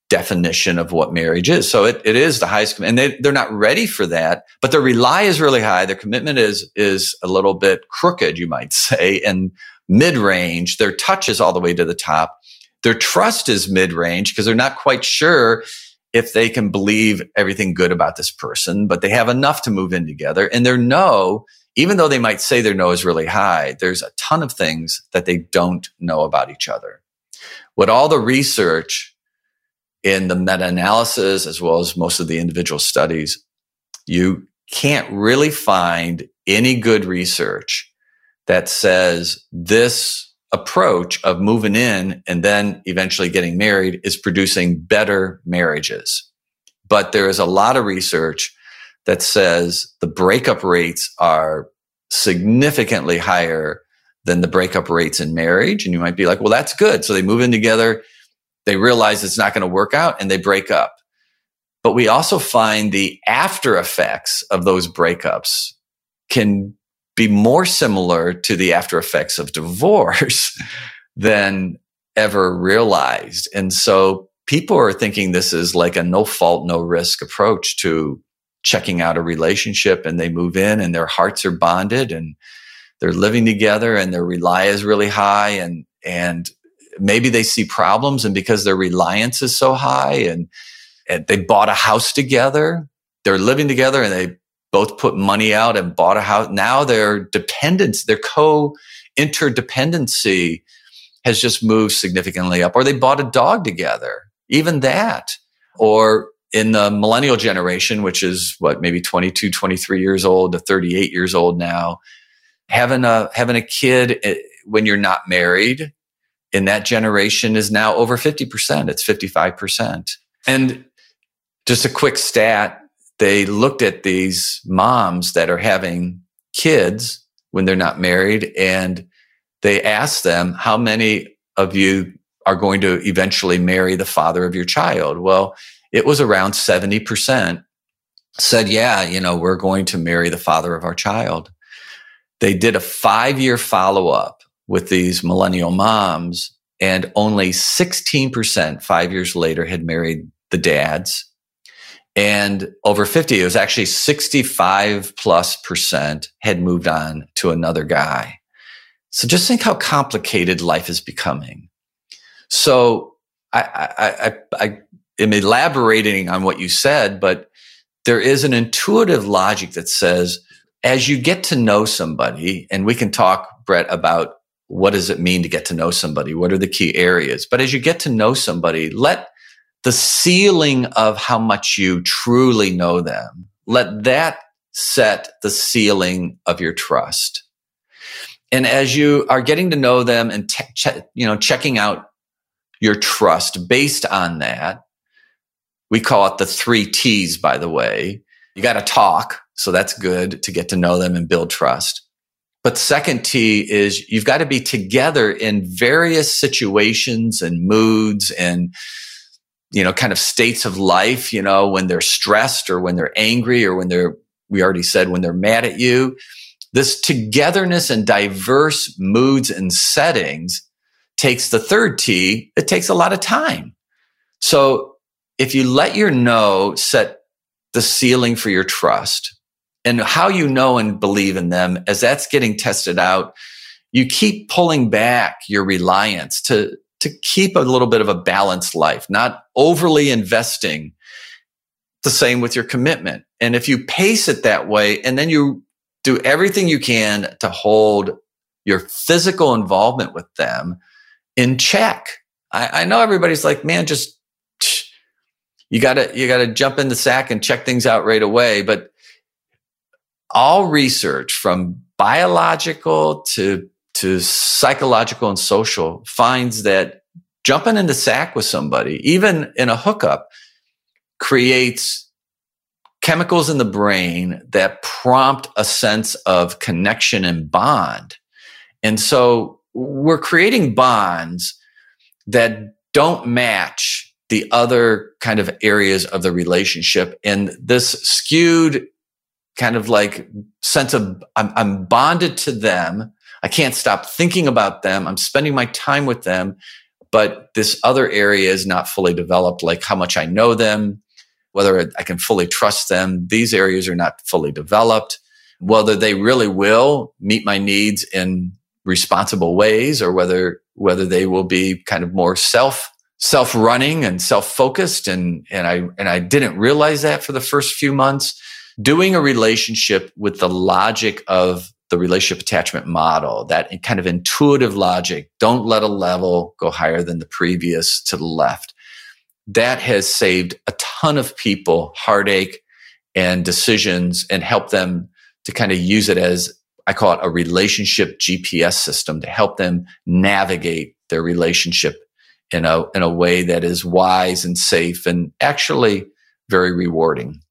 [0.09, 1.71] definition of what marriage is.
[1.71, 4.81] So it, it is the highest, and they, they're not ready for that, but their
[4.81, 5.85] rely is really high.
[5.85, 9.53] Their commitment is, is a little bit crooked, you might say, and
[9.87, 10.79] mid range.
[10.79, 12.39] Their touch is all the way to the top.
[12.83, 15.63] Their trust is mid range because they're not quite sure
[16.13, 19.93] if they can believe everything good about this person, but they have enough to move
[19.93, 23.77] in together and their know, even though they might say their know is really high,
[23.81, 27.01] there's a ton of things that they don't know about each other.
[27.75, 29.17] What all the research
[30.03, 33.43] in the meta analysis, as well as most of the individual studies,
[34.07, 37.93] you can't really find any good research
[38.47, 45.41] that says this approach of moving in and then eventually getting married is producing better
[45.47, 46.31] marriages.
[46.89, 48.55] But there is a lot of research
[49.07, 51.69] that says the breakup rates are
[52.11, 53.81] significantly higher
[54.25, 55.85] than the breakup rates in marriage.
[55.85, 57.05] And you might be like, well, that's good.
[57.05, 58.03] So they move in together.
[58.67, 60.95] They realize it's not going to work out and they break up.
[61.83, 65.73] But we also find the after effects of those breakups
[66.31, 66.75] can
[67.17, 70.59] be more similar to the after effects of divorce
[71.17, 71.79] than
[72.17, 73.49] ever realized.
[73.55, 78.21] And so people are thinking this is like a no fault, no risk approach to
[78.63, 82.37] checking out a relationship and they move in and their hearts are bonded and
[83.01, 86.51] they're living together and their rely is really high and, and
[86.99, 90.49] maybe they see problems and because their reliance is so high and,
[91.09, 92.87] and they bought a house together,
[93.25, 94.37] they're living together and they
[94.73, 96.49] both put money out and bought a house.
[96.51, 98.75] Now their dependence, their co
[99.19, 100.63] interdependency
[101.25, 105.31] has just moved significantly up, or they bought a dog together, even that.
[105.79, 111.13] Or in the millennial generation, which is what, maybe 22, 23 years old to 38
[111.13, 111.99] years old now,
[112.69, 115.93] having a, having a kid eh, when you're not married
[116.53, 118.91] in that generation is now over 50%.
[118.91, 120.11] It's 55%.
[120.47, 120.85] And
[121.67, 122.82] just a quick stat
[123.23, 126.21] they looked at these moms that are having
[126.53, 129.07] kids when they're not married and
[129.63, 132.15] they asked them, how many of you
[132.47, 135.19] are going to eventually marry the father of your child?
[135.19, 135.55] Well,
[135.93, 137.65] it was around 70%
[138.41, 141.53] said, yeah, you know, we're going to marry the father of our child.
[142.41, 149.13] They did a five year follow up with these millennial moms and only 16% five
[149.13, 151.32] years later had married the dads
[152.15, 158.39] and over 50, it was actually 65 plus percent had moved on to another guy.
[159.11, 161.69] So just think how complicated life is becoming.
[162.51, 163.15] So
[163.53, 163.61] I,
[163.99, 164.79] I, I, I
[165.19, 167.51] am elaborating on what you said, but
[168.05, 170.39] there is an intuitive logic that says
[170.85, 174.35] as you get to know somebody, and we can talk, Brett, about
[174.67, 176.35] what does it mean to get to know somebody?
[176.35, 177.47] What are the key areas?
[177.49, 179.29] But as you get to know somebody, let
[179.85, 183.49] the ceiling of how much you truly know them.
[183.67, 184.39] Let that
[184.73, 187.45] set the ceiling of your trust.
[188.51, 192.07] And as you are getting to know them and te- che- you know checking out
[192.81, 194.83] your trust based on that,
[195.91, 197.39] we call it the three T's.
[197.39, 198.23] By the way,
[198.55, 202.03] you got to talk, so that's good to get to know them and build trust.
[202.63, 208.73] But second T is you've got to be together in various situations and moods and
[209.73, 213.13] you know, kind of states of life, you know, when they're stressed or when they're
[213.17, 214.17] angry or when they're,
[214.49, 216.17] we already said, when they're mad at you.
[216.75, 220.63] This togetherness and diverse moods and settings
[221.17, 222.53] takes the third T.
[222.57, 223.75] It takes a lot of time.
[224.41, 224.97] So
[225.39, 227.19] if you let your know set
[227.73, 229.39] the ceiling for your trust
[229.85, 233.35] and how you know and believe in them as that's getting tested out,
[233.93, 238.75] you keep pulling back your reliance to to keep a little bit of a balanced
[238.75, 240.93] life, not overly investing.
[242.03, 243.25] The same with your commitment.
[243.41, 245.63] And if you pace it that way and then you
[246.03, 248.19] do everything you can to hold
[248.65, 250.79] your physical involvement with them
[251.37, 252.07] in check.
[252.53, 254.19] I, I know everybody's like, man, just
[255.71, 258.63] you gotta you gotta jump in the sack and check things out right away.
[258.63, 258.93] But
[260.31, 263.69] all research from biological to
[264.03, 267.03] to psychological and social finds that
[267.45, 270.29] jumping in the sack with somebody, even in a hookup,
[271.21, 272.11] creates
[273.01, 278.17] chemicals in the brain that prompt a sense of connection and bond.
[278.83, 281.57] And so we're creating bonds
[282.27, 287.21] that don't match the other kind of areas of the relationship.
[287.23, 288.85] And this skewed
[289.55, 290.29] kind of like
[290.61, 293.13] sense of I'm, I'm bonded to them
[293.43, 295.07] I can't stop thinking about them.
[295.07, 296.57] I'm spending my time with them.
[297.11, 301.03] but this other area is not fully developed, like how much I know them,
[301.53, 303.27] whether I can fully trust them.
[303.29, 305.19] These areas are not fully developed.
[305.59, 308.53] Whether they really will meet my needs in
[308.87, 314.21] responsible ways or whether, whether they will be kind of more self, self running and
[314.23, 315.07] self focused.
[315.07, 318.41] And, and I, and I didn't realize that for the first few months.
[318.81, 324.75] Doing a relationship with the logic of the relationship attachment model, that kind of intuitive
[324.75, 328.73] logic, don't let a level go higher than the previous to the left.
[329.47, 332.61] That has saved a ton of people heartache
[333.15, 335.11] and decisions and help them
[335.45, 339.59] to kind of use it as I call it a relationship GPS system to help
[339.59, 341.97] them navigate their relationship
[342.55, 346.07] in a, in a way that is wise and safe and actually
[346.49, 347.43] very rewarding.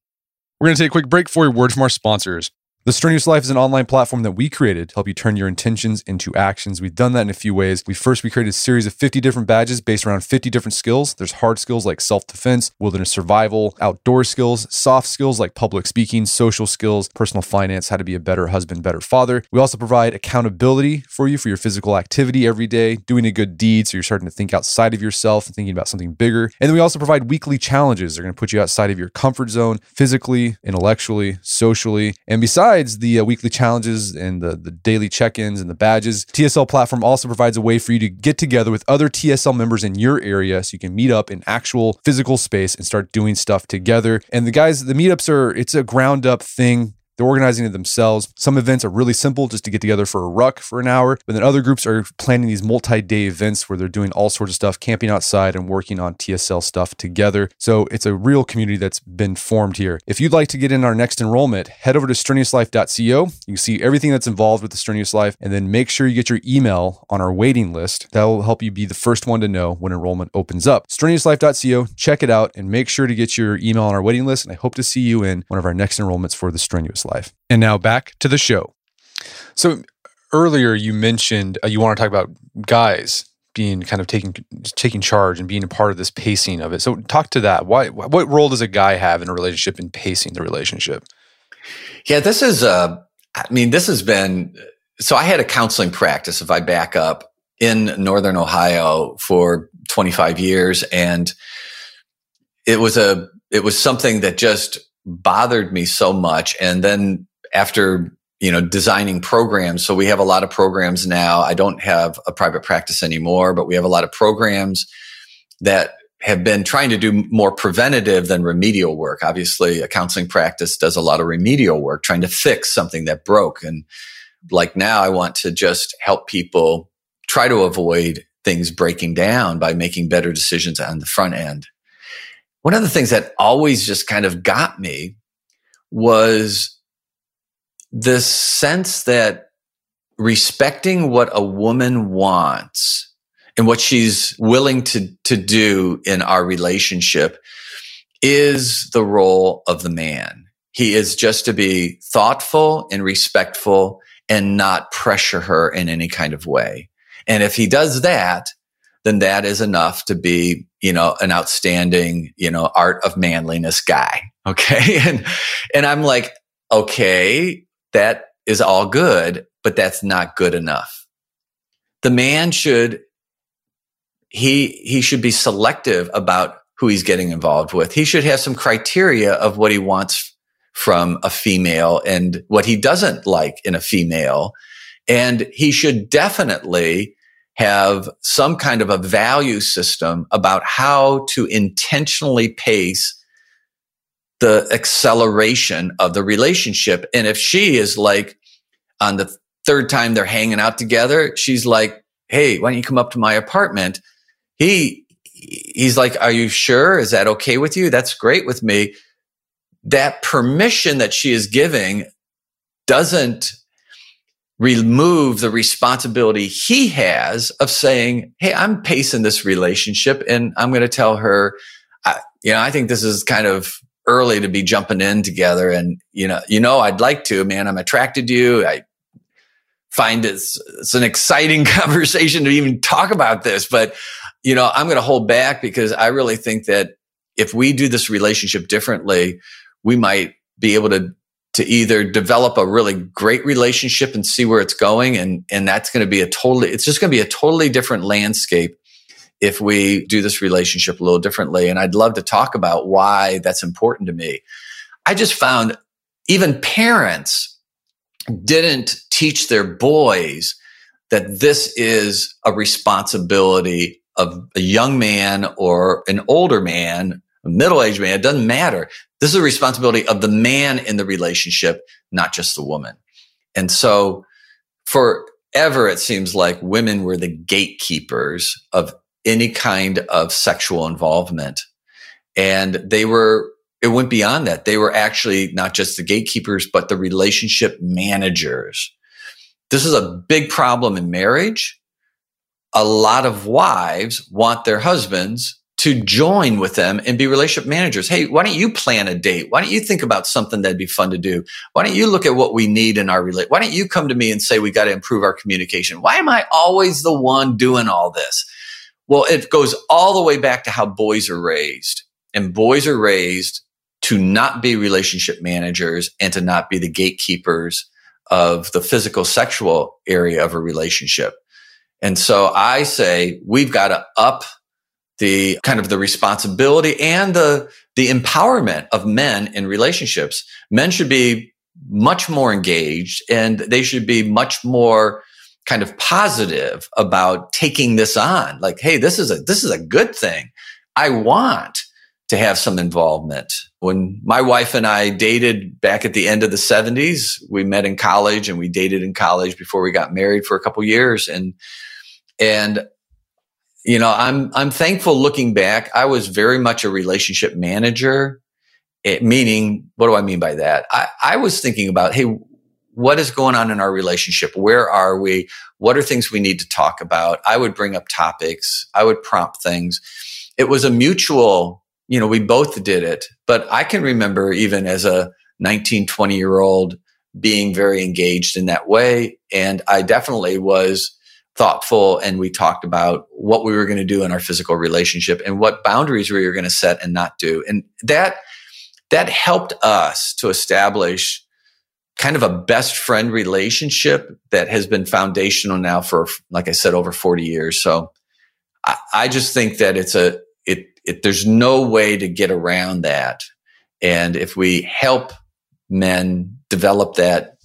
[0.58, 2.50] We're going to take a quick break for a word from our sponsors.
[2.84, 5.46] The Strenuous Life is an online platform that we created to help you turn your
[5.46, 6.80] intentions into actions.
[6.80, 7.84] We've done that in a few ways.
[7.86, 11.14] We first we created a series of 50 different badges based around 50 different skills.
[11.14, 16.66] There's hard skills like self-defense, wilderness survival, outdoor skills, soft skills like public speaking, social
[16.66, 19.44] skills, personal finance, how to be a better husband, better father.
[19.52, 23.56] We also provide accountability for you for your physical activity every day, doing a good
[23.56, 26.50] deed so you're starting to think outside of yourself and thinking about something bigger.
[26.60, 28.16] And then we also provide weekly challenges.
[28.16, 32.71] They're going to put you outside of your comfort zone physically, intellectually, socially, and besides
[32.72, 36.66] besides the uh, weekly challenges and the, the daily check ins and the badges, TSL
[36.66, 39.94] platform also provides a way for you to get together with other TSL members in
[39.94, 43.66] your area so you can meet up in actual physical space and start doing stuff
[43.66, 44.22] together.
[44.32, 46.94] And the guys, the meetups are, it's a ground up thing.
[47.22, 48.32] They're organizing it themselves.
[48.34, 51.16] Some events are really simple just to get together for a ruck for an hour,
[51.24, 54.50] but then other groups are planning these multi day events where they're doing all sorts
[54.50, 57.48] of stuff, camping outside and working on TSL stuff together.
[57.58, 60.00] So it's a real community that's been formed here.
[60.04, 63.04] If you'd like to get in our next enrollment, head over to strenuouslife.co.
[63.06, 66.16] You can see everything that's involved with the Strenuous Life, and then make sure you
[66.16, 68.10] get your email on our waiting list.
[68.10, 70.88] That will help you be the first one to know when enrollment opens up.
[70.88, 74.44] Strenuouslife.co, check it out, and make sure to get your email on our waiting list.
[74.44, 77.04] And I hope to see you in one of our next enrollments for the Strenuous
[77.04, 77.11] life.
[77.50, 78.74] And now back to the show.
[79.54, 79.82] So
[80.32, 82.30] earlier you mentioned uh, you want to talk about
[82.66, 84.34] guys being kind of taking
[84.76, 86.80] taking charge and being a part of this pacing of it.
[86.80, 87.66] So talk to that.
[87.66, 91.04] Why what role does a guy have in a relationship in pacing the relationship?
[92.06, 92.98] Yeah, this is uh
[93.34, 94.54] I mean this has been
[95.00, 100.38] so I had a counseling practice if I back up in northern Ohio for 25
[100.38, 101.32] years and
[102.66, 106.56] it was a it was something that just bothered me so much.
[106.60, 111.40] And then after, you know, designing programs, so we have a lot of programs now.
[111.40, 114.86] I don't have a private practice anymore, but we have a lot of programs
[115.60, 119.20] that have been trying to do more preventative than remedial work.
[119.22, 123.24] Obviously, a counseling practice does a lot of remedial work, trying to fix something that
[123.24, 123.62] broke.
[123.64, 123.84] And
[124.50, 126.90] like now, I want to just help people
[127.28, 131.66] try to avoid things breaking down by making better decisions on the front end
[132.62, 135.16] one of the things that always just kind of got me
[135.90, 136.78] was
[137.90, 139.48] this sense that
[140.18, 143.12] respecting what a woman wants
[143.56, 147.38] and what she's willing to, to do in our relationship
[148.22, 150.46] is the role of the man.
[150.70, 156.32] He is just to be thoughtful and respectful and not pressure her in any kind
[156.32, 156.88] of way.
[157.26, 158.46] And if he does that,
[159.04, 163.80] then that is enough to be, you know, an outstanding, you know, art of manliness
[163.80, 164.22] guy.
[164.44, 164.98] Okay.
[165.06, 165.24] And,
[165.72, 166.32] and I'm like,
[166.72, 171.06] okay, that is all good, but that's not good enough.
[172.02, 173.02] The man should,
[174.30, 177.94] he, he should be selective about who he's getting involved with.
[177.94, 180.36] He should have some criteria of what he wants
[180.72, 184.54] from a female and what he doesn't like in a female.
[185.06, 187.14] And he should definitely
[187.54, 193.18] have some kind of a value system about how to intentionally pace
[194.40, 197.06] the acceleration of the relationship.
[197.14, 198.38] And if she is like
[199.00, 199.34] on the
[199.66, 203.18] third time they're hanging out together, she's like, Hey, why don't you come up to
[203.18, 204.00] my apartment?
[204.56, 206.98] He, he's like, Are you sure?
[206.98, 207.90] Is that okay with you?
[207.90, 208.94] That's great with me.
[209.84, 212.06] That permission that she is giving
[212.86, 213.52] doesn't
[214.58, 220.82] remove the responsibility he has of saying, Hey, I'm pacing this relationship and I'm going
[220.82, 221.54] to tell her,
[222.04, 223.74] I, you know, I think this is kind of
[224.06, 225.70] early to be jumping in together.
[225.70, 228.66] And, you know, you know, I'd like to, man, I'm attracted to you.
[228.66, 228.82] I
[229.90, 233.94] find it's, it's an exciting conversation to even talk about this, but,
[234.42, 236.94] you know, I'm going to hold back because I really think that
[237.36, 239.40] if we do this relationship differently,
[239.82, 241.14] we might be able to
[241.54, 245.90] to either develop a really great relationship and see where it's going and and that's
[245.90, 248.78] going to be a totally it's just going to be a totally different landscape
[249.42, 251.68] if we do this relationship a little differently.
[251.68, 254.40] And I'd love to talk about why that's important to me.
[255.04, 255.76] I just found
[256.28, 257.58] even parents
[258.44, 260.54] didn't teach their boys
[261.10, 267.82] that this is a responsibility of a young man or an older man, a middle
[267.82, 268.18] aged man.
[268.18, 268.88] It doesn't matter.
[269.20, 272.96] This is a responsibility of the man in the relationship, not just the woman.
[273.54, 274.24] And so
[274.84, 281.60] forever, it seems like women were the gatekeepers of any kind of sexual involvement.
[282.36, 284.64] And they were, it went beyond that.
[284.64, 288.92] They were actually not just the gatekeepers, but the relationship managers.
[289.70, 291.78] This is a big problem in marriage.
[292.74, 298.08] A lot of wives want their husbands to join with them and be relationship managers.
[298.08, 299.48] Hey, why don't you plan a date?
[299.50, 301.42] Why don't you think about something that'd be fun to do?
[301.72, 303.50] Why don't you look at what we need in our relate?
[303.50, 306.00] Why don't you come to me and say we got to improve our communication?
[306.00, 308.48] Why am I always the one doing all this?
[309.08, 312.04] Well, it goes all the way back to how boys are raised.
[312.32, 313.60] And boys are raised
[314.02, 317.90] to not be relationship managers and to not be the gatekeepers
[318.30, 321.34] of the physical sexual area of a relationship.
[322.00, 324.44] And so I say we've got to up
[325.22, 330.44] the kind of the responsibility and the, the empowerment of men in relationships.
[330.68, 331.52] Men should be
[331.88, 335.22] much more engaged and they should be much more
[335.64, 338.58] kind of positive about taking this on.
[338.58, 340.50] Like, hey, this is a this is a good thing.
[340.96, 341.78] I want
[342.30, 343.52] to have some involvement.
[343.78, 347.86] When my wife and I dated back at the end of the 70s, we met
[347.86, 351.28] in college and we dated in college before we got married for a couple years
[351.28, 351.54] and
[352.40, 352.88] and
[353.84, 355.90] you know, I'm I'm thankful looking back.
[355.94, 358.40] I was very much a relationship manager.
[359.04, 360.86] It, meaning, what do I mean by that?
[360.92, 362.38] I, I was thinking about, hey,
[362.94, 364.54] what is going on in our relationship?
[364.54, 365.48] Where are we?
[365.78, 367.40] What are things we need to talk about?
[367.44, 368.88] I would bring up topics.
[368.94, 370.00] I would prompt things.
[370.56, 373.24] It was a mutual, you know, we both did it.
[373.46, 376.96] But I can remember even as a 19, 20 year old
[377.40, 379.38] being very engaged in that way.
[379.50, 381.16] And I definitely was
[381.56, 385.42] thoughtful and we talked about what we were going to do in our physical relationship
[385.44, 387.62] and what boundaries we were going to set and not do.
[387.68, 388.36] And that,
[389.10, 391.44] that helped us to establish
[392.18, 396.94] kind of a best friend relationship that has been foundational now for, like I said,
[396.94, 397.82] over 40 years.
[397.82, 398.12] So
[398.86, 403.02] I, I just think that it's a, it, it, there's no way to get around
[403.02, 403.42] that.
[404.00, 405.32] And if we help
[405.90, 407.56] men develop that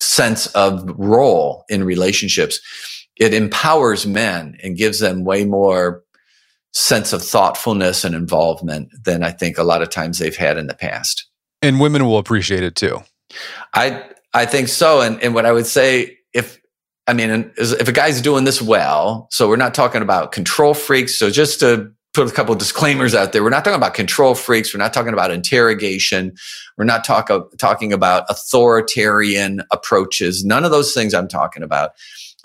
[0.00, 2.60] sense of role in relationships,
[3.20, 6.02] it empowers men and gives them way more
[6.72, 10.66] sense of thoughtfulness and involvement than I think a lot of times they've had in
[10.66, 11.26] the past.
[11.62, 13.00] And women will appreciate it too.
[13.74, 15.02] I I think so.
[15.02, 16.58] And and what I would say if
[17.06, 21.14] I mean if a guy's doing this well, so we're not talking about control freaks.
[21.14, 24.34] So just to put a couple of disclaimers out there, we're not talking about control
[24.34, 24.72] freaks.
[24.72, 26.34] We're not talking about interrogation.
[26.76, 30.44] We're not talk, talking about authoritarian approaches.
[30.44, 31.92] None of those things I'm talking about.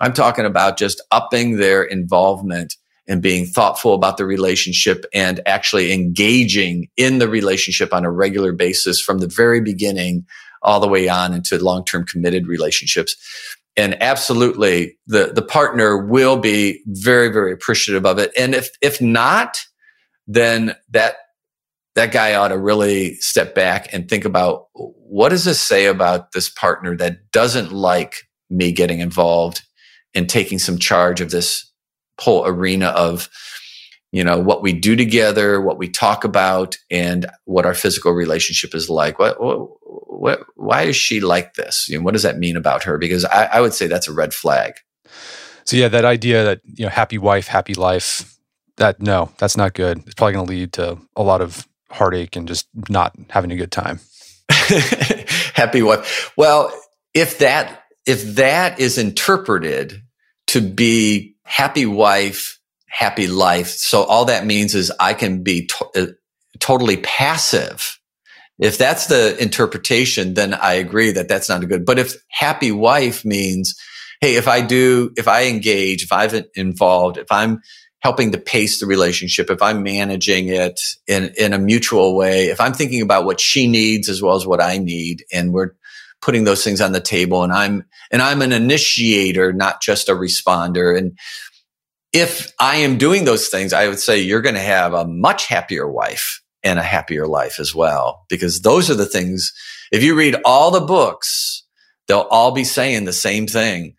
[0.00, 2.74] I'm talking about just upping their involvement
[3.08, 8.52] and being thoughtful about the relationship and actually engaging in the relationship on a regular
[8.52, 10.26] basis from the very beginning
[10.62, 13.16] all the way on into long-term committed relationships.
[13.76, 18.32] And absolutely the, the partner will be very, very appreciative of it.
[18.36, 19.58] And if, if not,
[20.26, 21.16] then that,
[21.94, 26.32] that guy ought to really step back and think about what does this say about
[26.32, 29.62] this partner that doesn't like me getting involved
[30.16, 31.70] and taking some charge of this
[32.18, 33.28] whole arena of
[34.10, 38.74] you know what we do together what we talk about and what our physical relationship
[38.74, 39.18] is like.
[39.18, 41.86] What, what, what why is she like this?
[41.88, 42.98] You know, what does that mean about her?
[42.98, 44.72] Because I, I would say that's a red flag.
[45.64, 48.34] So yeah that idea that you know happy wife happy life
[48.76, 49.98] that no that's not good.
[50.06, 53.56] It's probably going to lead to a lot of heartache and just not having a
[53.56, 54.00] good time.
[55.54, 56.32] Happy wife.
[56.36, 56.72] Well
[57.12, 60.02] if that if that is interpreted
[60.48, 63.68] to be happy wife, happy life.
[63.68, 66.06] So all that means is I can be to- uh,
[66.58, 67.98] totally passive.
[68.58, 71.84] If that's the interpretation, then I agree that that's not a good.
[71.84, 73.74] But if happy wife means,
[74.20, 77.60] hey, if I do, if I engage, if I've involved, if I'm
[78.00, 82.60] helping to pace the relationship, if I'm managing it in, in a mutual way, if
[82.60, 85.72] I'm thinking about what she needs as well as what I need, and we're
[86.26, 90.12] putting those things on the table and I'm and I'm an initiator not just a
[90.12, 91.18] responder and
[92.12, 95.46] if I am doing those things I would say you're going to have a much
[95.46, 99.52] happier wife and a happier life as well because those are the things
[99.92, 101.64] if you read all the books
[102.08, 103.94] they'll all be saying the same thing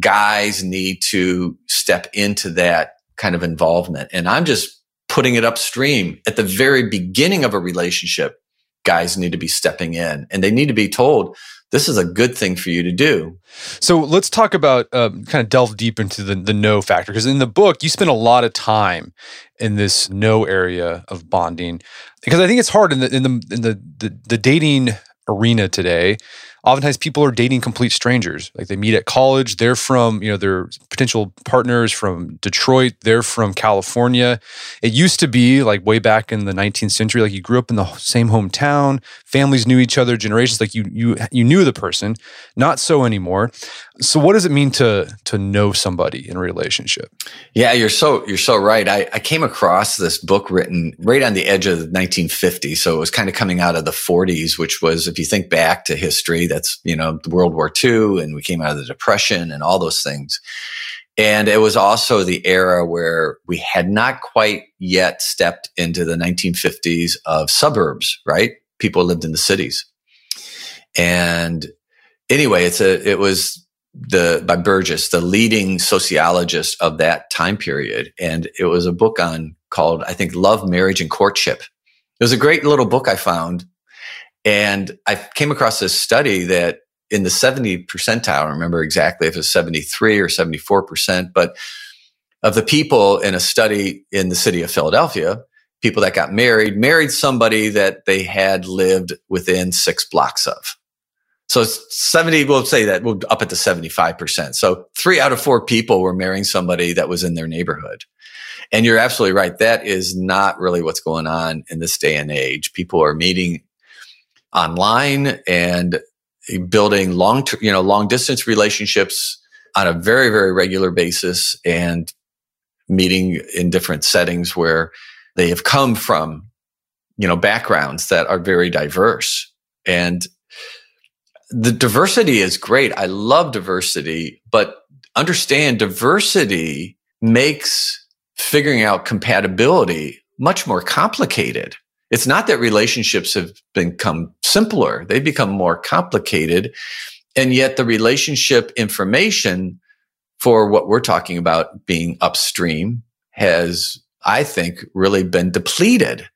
[0.00, 4.10] guys need to step into that kind of involvement.
[4.12, 8.36] And I'm just putting it upstream at the very beginning of a relationship.
[8.84, 11.36] Guys need to be stepping in and they need to be told
[11.70, 13.36] this is a good thing for you to do.
[13.80, 17.26] So let's talk about um, kind of delve deep into the, the know factor because
[17.26, 19.12] in the book you spend a lot of time
[19.58, 21.80] in this know area of bonding
[22.22, 24.90] because I think it's hard in the in the in the, the, the dating
[25.28, 26.16] arena today
[26.64, 28.50] oftentimes people are dating complete strangers.
[28.56, 33.22] Like they meet at college, they're from, you know, their potential partners from Detroit, they're
[33.22, 34.40] from California.
[34.82, 37.70] It used to be like way back in the 19th century, like you grew up
[37.70, 41.72] in the same hometown, families knew each other, generations, like you you you knew the
[41.72, 42.14] person.
[42.56, 43.50] Not so anymore.
[44.00, 47.10] So what does it mean to to know somebody in a relationship?
[47.54, 48.88] Yeah, you're so you're so right.
[48.88, 52.78] I, I came across this book written right on the edge of the 1950s.
[52.78, 55.48] So it was kind of coming out of the 40s, which was if you think
[55.48, 58.84] back to history, that's, you know, World War II and we came out of the
[58.84, 60.40] Depression and all those things.
[61.16, 66.16] And it was also the era where we had not quite yet stepped into the
[66.16, 68.54] 1950s of suburbs, right?
[68.80, 69.86] People lived in the cities.
[70.98, 71.64] And
[72.28, 78.12] anyway, it's a, it was the by Burgess, the leading sociologist of that time period.
[78.18, 81.60] And it was a book on called, I think, Love, Marriage, and Courtship.
[81.60, 83.66] It was a great little book I found.
[84.44, 86.80] And I came across this study that
[87.10, 91.56] in the 70 percentile, I don't remember exactly if it was 73 or 74%, but
[92.42, 95.42] of the people in a study in the city of Philadelphia,
[95.80, 100.76] people that got married, married somebody that they had lived within six blocks of.
[101.48, 104.54] So 70, we'll say that we'll up at the 75%.
[104.54, 108.04] So three out of four people were marrying somebody that was in their neighborhood.
[108.72, 109.56] And you're absolutely right.
[109.58, 112.72] That is not really what's going on in this day and age.
[112.72, 113.62] People are meeting
[114.54, 116.00] online and
[116.68, 119.40] building long, you know, long distance relationships
[119.76, 122.12] on a very, very regular basis and
[122.88, 124.92] meeting in different settings where
[125.36, 126.48] they have come from,
[127.16, 129.52] you know, backgrounds that are very diverse.
[129.86, 130.26] And
[131.50, 132.92] the diversity is great.
[132.96, 134.76] I love diversity, but
[135.16, 141.76] understand diversity makes figuring out compatibility much more complicated.
[142.14, 145.04] It's not that relationships have become simpler.
[145.04, 146.72] they've become more complicated.
[147.34, 149.80] And yet the relationship information
[150.38, 153.02] for what we're talking about being upstream
[153.32, 156.28] has, I think, really been depleted.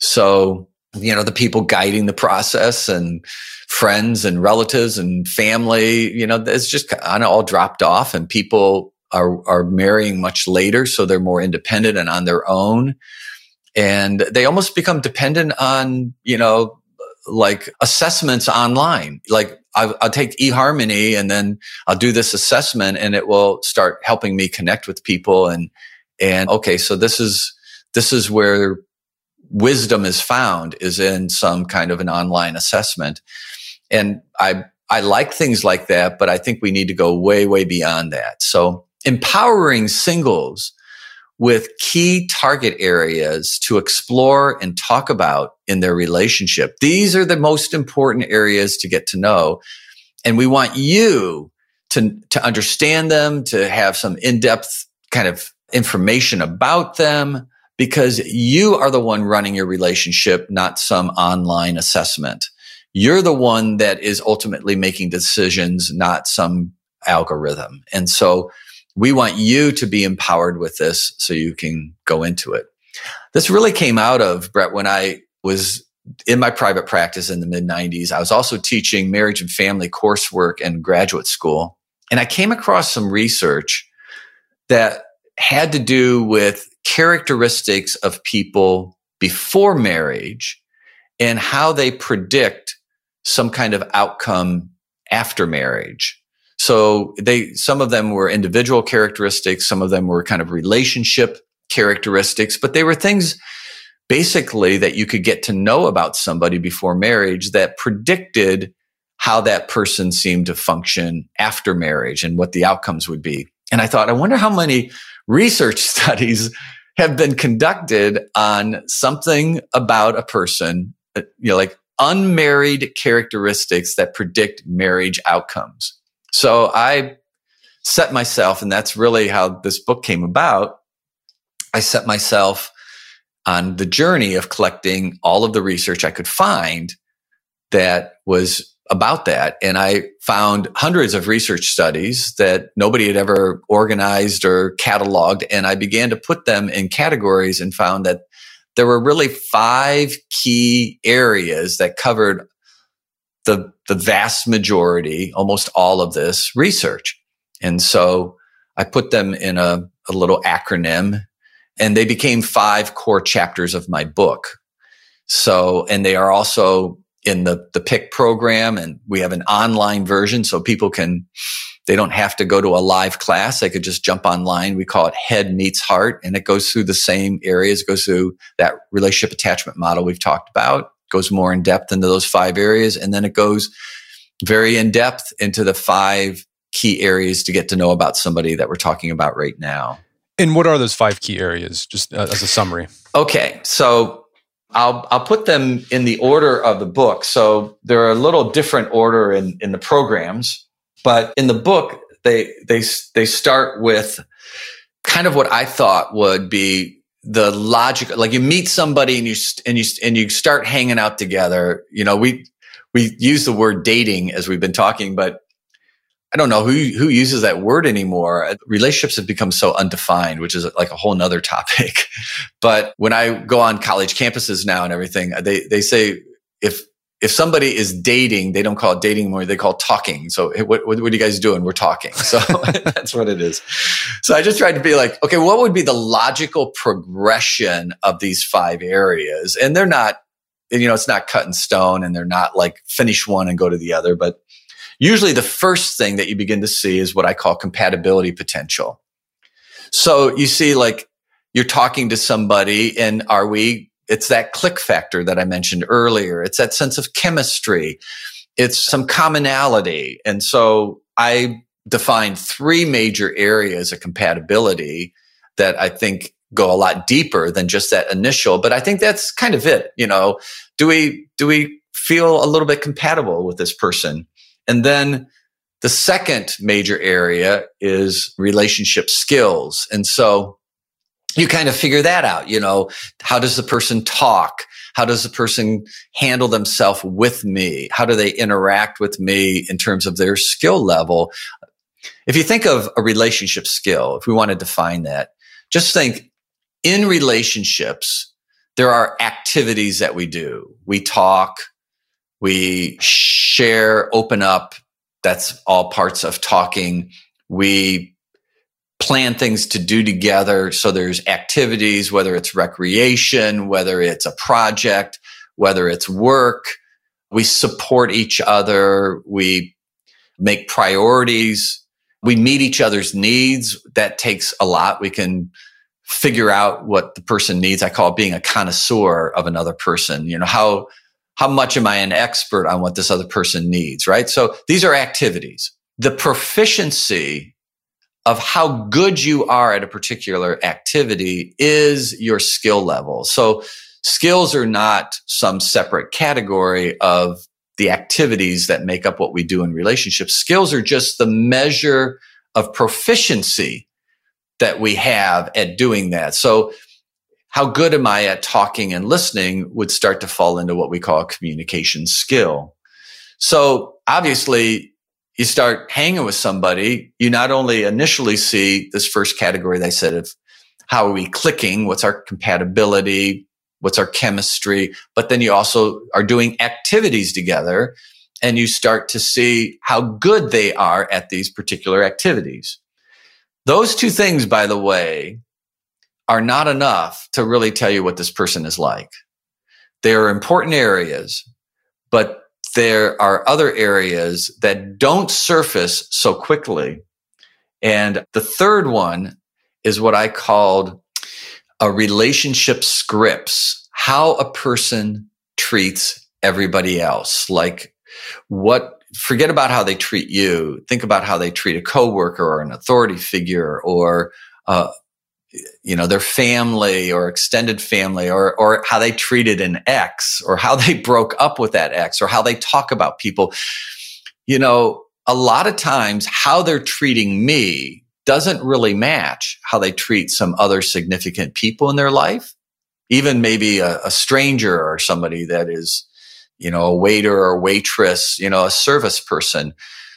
[0.00, 3.24] So you know, the people guiding the process and
[3.68, 8.28] friends and relatives and family, you know, it's just kind of all dropped off and
[8.28, 10.84] people are, are marrying much later.
[10.84, 12.96] So they're more independent and on their own.
[13.76, 16.80] And they almost become dependent on, you know,
[17.26, 19.20] like assessments online.
[19.28, 23.98] Like I'll, I'll take eHarmony and then I'll do this assessment and it will start
[24.02, 25.48] helping me connect with people.
[25.48, 25.70] And,
[26.20, 27.52] and okay, so this is,
[27.92, 28.78] this is where
[29.50, 33.20] wisdom is found is in some kind of an online assessment.
[33.90, 37.46] And I, I like things like that, but I think we need to go way,
[37.46, 38.40] way beyond that.
[38.40, 40.72] So empowering singles
[41.38, 46.76] with key target areas to explore and talk about in their relationship.
[46.80, 49.60] These are the most important areas to get to know.
[50.24, 51.50] And we want you
[51.90, 58.74] to, to understand them, to have some in-depth kind of information about them, because you
[58.74, 62.46] are the one running your relationship, not some online assessment.
[62.94, 66.72] You're the one that is ultimately making decisions, not some
[67.06, 67.82] algorithm.
[67.92, 68.50] And so
[68.96, 72.66] we want you to be empowered with this so you can go into it.
[73.34, 75.84] This really came out of Brett when I was
[76.26, 78.10] in my private practice in the mid 90s.
[78.10, 81.76] I was also teaching marriage and family coursework in graduate school.
[82.10, 83.88] And I came across some research
[84.68, 85.02] that
[85.38, 90.62] had to do with characteristics of people before marriage
[91.18, 92.76] and how they predict
[93.24, 94.70] some kind of outcome
[95.10, 96.22] after marriage.
[96.66, 99.68] So they, some of them were individual characteristics.
[99.68, 101.38] Some of them were kind of relationship
[101.68, 103.38] characteristics, but they were things
[104.08, 108.74] basically that you could get to know about somebody before marriage that predicted
[109.18, 113.46] how that person seemed to function after marriage and what the outcomes would be.
[113.70, 114.90] And I thought, I wonder how many
[115.28, 116.52] research studies
[116.96, 124.14] have been conducted on something about a person, uh, you know, like unmarried characteristics that
[124.14, 125.96] predict marriage outcomes.
[126.32, 127.16] So I
[127.84, 130.78] set myself, and that's really how this book came about.
[131.72, 132.72] I set myself
[133.46, 136.92] on the journey of collecting all of the research I could find
[137.70, 139.56] that was about that.
[139.62, 145.44] And I found hundreds of research studies that nobody had ever organized or cataloged.
[145.50, 148.22] And I began to put them in categories and found that
[148.76, 152.46] there were really five key areas that covered
[153.46, 157.18] the, the vast majority, almost all of this research.
[157.62, 158.36] And so
[158.76, 161.22] I put them in a, a little acronym
[161.78, 164.58] and they became five core chapters of my book.
[165.26, 170.04] So, and they are also in the, the PICK program and we have an online
[170.06, 171.26] version so people can,
[171.86, 173.60] they don't have to go to a live class.
[173.60, 174.76] They could just jump online.
[174.76, 178.36] We call it head meets heart and it goes through the same areas, goes through
[178.58, 182.96] that relationship attachment model we've talked about, goes more in depth into those five areas.
[182.96, 183.70] And then it goes
[184.44, 188.68] very in depth into the five key areas to get to know about somebody that
[188.68, 189.98] we're talking about right now.
[190.38, 192.88] And what are those five key areas, just uh, as a summary?
[193.14, 193.58] Okay.
[193.62, 194.26] So
[194.72, 197.24] I'll I'll put them in the order of the book.
[197.24, 200.66] So they're a little different order in in the programs,
[201.02, 202.82] but in the book they they
[203.14, 204.20] they start with
[205.04, 206.95] kind of what I thought would be
[207.26, 208.16] the logic.
[208.16, 209.34] Like you meet somebody and you
[209.66, 211.84] and you and you start hanging out together.
[211.90, 212.46] You know, we
[212.94, 215.40] we use the word dating as we've been talking, but
[216.32, 218.54] I don't know who who uses that word anymore.
[218.66, 222.04] Relationships have become so undefined, which is like a whole nother topic.
[222.60, 226.22] but when I go on college campuses now and everything, they they say
[226.60, 226.82] if
[227.22, 229.46] if somebody is dating, they don't call it dating anymore.
[229.46, 230.28] They call talking.
[230.28, 231.64] So what, what, what are you guys doing?
[231.64, 232.12] We're talking.
[232.26, 232.38] So
[232.84, 233.62] that's what it is.
[234.22, 238.18] So I just tried to be like, okay, what would be the logical progression of
[238.18, 239.54] these five areas?
[239.54, 240.16] And they're not,
[240.70, 243.68] you know, it's not cut in stone and they're not like finish one and go
[243.68, 244.40] to the other, but
[244.98, 249.00] usually the first thing that you begin to see is what I call compatibility potential.
[249.92, 251.08] So you see, like,
[251.54, 256.42] you're talking to somebody and are we, it's that click factor that I mentioned earlier.
[256.42, 257.98] It's that sense of chemistry.
[258.56, 260.20] It's some commonality.
[260.24, 265.14] And so I define three major areas of compatibility
[265.56, 269.32] that I think go a lot deeper than just that initial, but I think that's
[269.32, 269.90] kind of it.
[269.96, 270.38] You know,
[270.78, 274.26] do we, do we feel a little bit compatible with this person?
[274.68, 275.26] And then
[275.82, 279.86] the second major area is relationship skills.
[279.92, 280.55] And so
[281.36, 282.48] you kind of figure that out.
[282.48, 282.90] You know,
[283.22, 284.62] how does the person talk?
[284.94, 285.84] How does the person
[286.14, 287.88] handle themselves with me?
[287.92, 291.32] How do they interact with me in terms of their skill level?
[292.26, 295.30] If you think of a relationship skill, if we want to define that,
[295.70, 296.30] just think
[296.82, 298.32] in relationships,
[298.76, 300.74] there are activities that we do.
[300.86, 301.56] We talk,
[302.40, 304.74] we share, open up.
[305.22, 307.10] That's all parts of talking.
[307.48, 308.15] We
[308.98, 310.72] plan things to do together.
[310.72, 315.18] So there's activities, whether it's recreation, whether it's a project,
[315.56, 316.64] whether it's work.
[317.30, 319.20] We support each other.
[319.26, 319.76] We
[320.38, 321.84] make priorities.
[322.22, 323.80] We meet each other's needs.
[323.94, 325.00] That takes a lot.
[325.00, 325.50] We can
[326.04, 327.82] figure out what the person needs.
[327.82, 330.26] I call it being a connoisseur of another person.
[330.26, 330.86] You know, how,
[331.34, 334.28] how much am I an expert on what this other person needs, right?
[334.28, 335.72] So these are activities.
[335.98, 337.55] The proficiency
[338.26, 343.24] of how good you are at a particular activity is your skill level.
[343.24, 343.62] So
[344.02, 347.38] skills are not some separate category of
[347.78, 350.34] the activities that make up what we do in relationships.
[350.34, 352.18] Skills are just the measure
[352.56, 353.86] of proficiency
[354.58, 356.34] that we have at doing that.
[356.34, 356.72] So
[357.48, 360.98] how good am I at talking and listening would start to fall into what we
[360.98, 362.74] call a communication skill.
[363.38, 364.94] So obviously
[365.36, 370.14] you start hanging with somebody, you not only initially see this first category they said
[370.14, 370.30] of
[370.86, 371.86] how are we clicking?
[371.86, 373.46] What's our compatibility?
[373.80, 374.94] What's our chemistry?
[375.14, 377.94] But then you also are doing activities together
[378.42, 382.78] and you start to see how good they are at these particular activities.
[383.66, 385.40] Those two things, by the way,
[386.28, 389.10] are not enough to really tell you what this person is like.
[390.02, 391.42] They are important areas,
[392.10, 392.42] but
[392.76, 397.00] there are other areas that don't surface so quickly.
[397.82, 399.36] And the third one
[399.82, 401.00] is what I called
[401.80, 407.48] a relationship scripts, how a person treats everybody else.
[407.50, 407.94] Like
[408.48, 410.84] what, forget about how they treat you.
[410.88, 414.32] Think about how they treat a coworker or an authority figure or
[414.66, 414.88] uh,
[415.82, 420.56] you know, their family or extended family or, or how they treated an ex or
[420.56, 423.52] how they broke up with that ex or how they talk about people.
[424.46, 429.92] You know, a lot of times how they're treating me doesn't really match how they
[429.92, 432.54] treat some other significant people in their life,
[433.08, 436.06] even maybe a, a stranger or somebody that is
[436.58, 439.74] you know, a waiter or waitress, you know, a service person.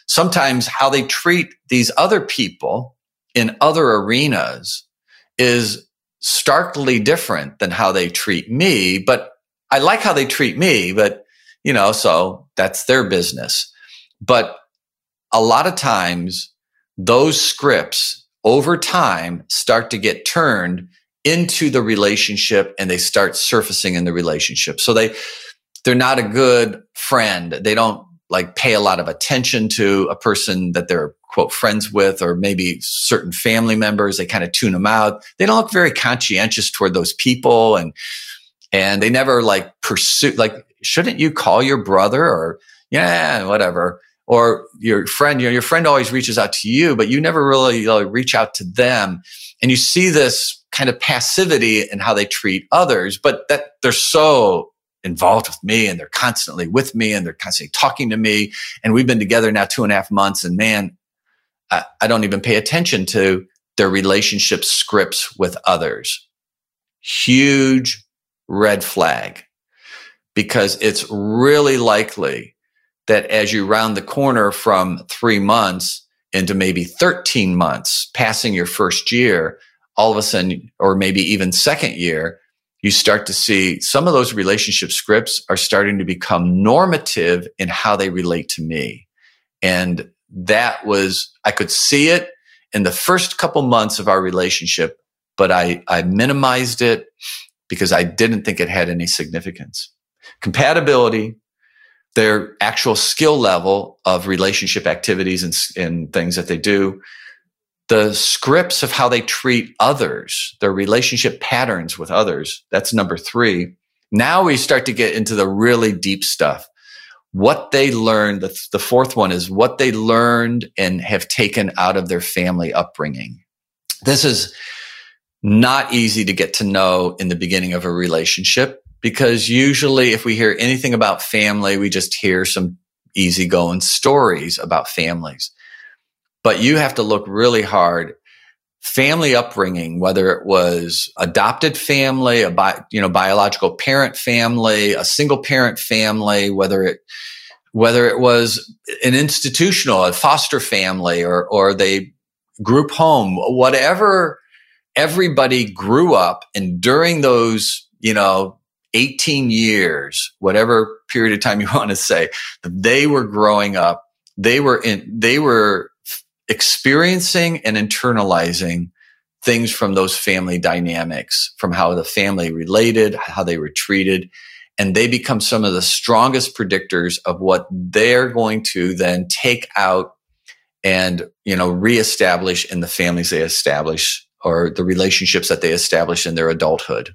[0.08, 2.96] Sometimes how they treat these other people
[3.36, 4.88] in other arenas
[5.40, 5.88] is
[6.20, 9.00] starkly different than how they treat me.
[9.00, 9.32] But
[9.72, 11.24] I like how they treat me, but
[11.64, 13.72] you know, so that's their business.
[14.22, 14.56] But
[15.34, 16.54] a lot of times
[16.98, 20.88] those scripts over time start to get turned
[21.24, 24.80] into the relationship and they start surfacing in the relationship.
[24.80, 25.16] So they,
[25.84, 27.52] they're not a good friend.
[27.52, 31.92] They don't like pay a lot of attention to a person that they're quote friends
[31.92, 34.18] with or maybe certain family members.
[34.18, 35.24] They kind of tune them out.
[35.38, 37.94] They don't look very conscientious toward those people and,
[38.72, 42.60] and they never like pursue, like, shouldn't you call your brother or
[42.92, 47.10] yeah, whatever or your friend, you know, your friend always reaches out to you, but
[47.10, 49.22] you never really know, reach out to them.
[49.62, 53.92] And you see this kind of passivity in how they treat others, but that they're
[53.92, 54.72] so
[55.04, 58.52] involved with me and they're constantly with me and they're constantly talking to me.
[58.84, 60.44] And we've been together now two and a half months.
[60.44, 60.98] And man,
[61.72, 63.46] I, I don't even pay attention to
[63.78, 66.28] their relationship scripts with others.
[67.02, 68.06] Huge
[68.48, 69.44] red flag
[70.36, 72.56] because it's really likely
[73.08, 78.66] that as you round the corner from three months into maybe 13 months, passing your
[78.66, 79.60] first year,
[79.98, 82.40] all of a sudden, or maybe even second year,
[82.82, 87.68] you start to see some of those relationship scripts are starting to become normative in
[87.68, 89.08] how they relate to me.
[89.62, 92.30] And that was, I could see it
[92.72, 94.98] in the first couple months of our relationship,
[95.38, 97.08] but I, I minimized it
[97.68, 99.92] because I didn't think it had any significance.
[100.42, 101.36] Compatibility
[102.16, 107.02] their actual skill level of relationship activities and, and things that they do,
[107.90, 112.64] the scripts of how they treat others, their relationship patterns with others.
[112.72, 113.76] That's number three.
[114.12, 116.68] Now we start to get into the really deep stuff.
[117.32, 121.98] What they learned, the, the fourth one is what they learned and have taken out
[121.98, 123.44] of their family upbringing.
[124.04, 124.54] This is
[125.44, 130.26] not easy to get to know in the beginning of a relationship because usually if
[130.26, 132.78] we hear anything about family, we just hear some
[133.16, 135.52] easygoing stories about families.
[136.44, 138.14] But you have to look really hard.
[138.82, 145.04] Family upbringing, whether it was adopted family, a bi- you know biological parent family, a
[145.04, 147.00] single parent family, whether it
[147.74, 148.74] whether it was
[149.04, 152.14] an institutional, a foster family, or or they
[152.64, 154.40] group home, whatever.
[154.96, 158.60] Everybody grew up, and during those you know
[158.94, 162.30] 18 years, whatever period of time you want to say,
[162.64, 164.04] they were growing up.
[164.38, 165.89] They were in, they were
[166.50, 168.90] experiencing and internalizing
[169.44, 174.30] things from those family dynamics, from how the family related, how they were treated.
[174.78, 179.68] And they become some of the strongest predictors of what they're going to then take
[179.76, 180.16] out
[180.84, 186.26] and, you know, reestablish in the families they establish or the relationships that they establish
[186.26, 187.14] in their adulthood.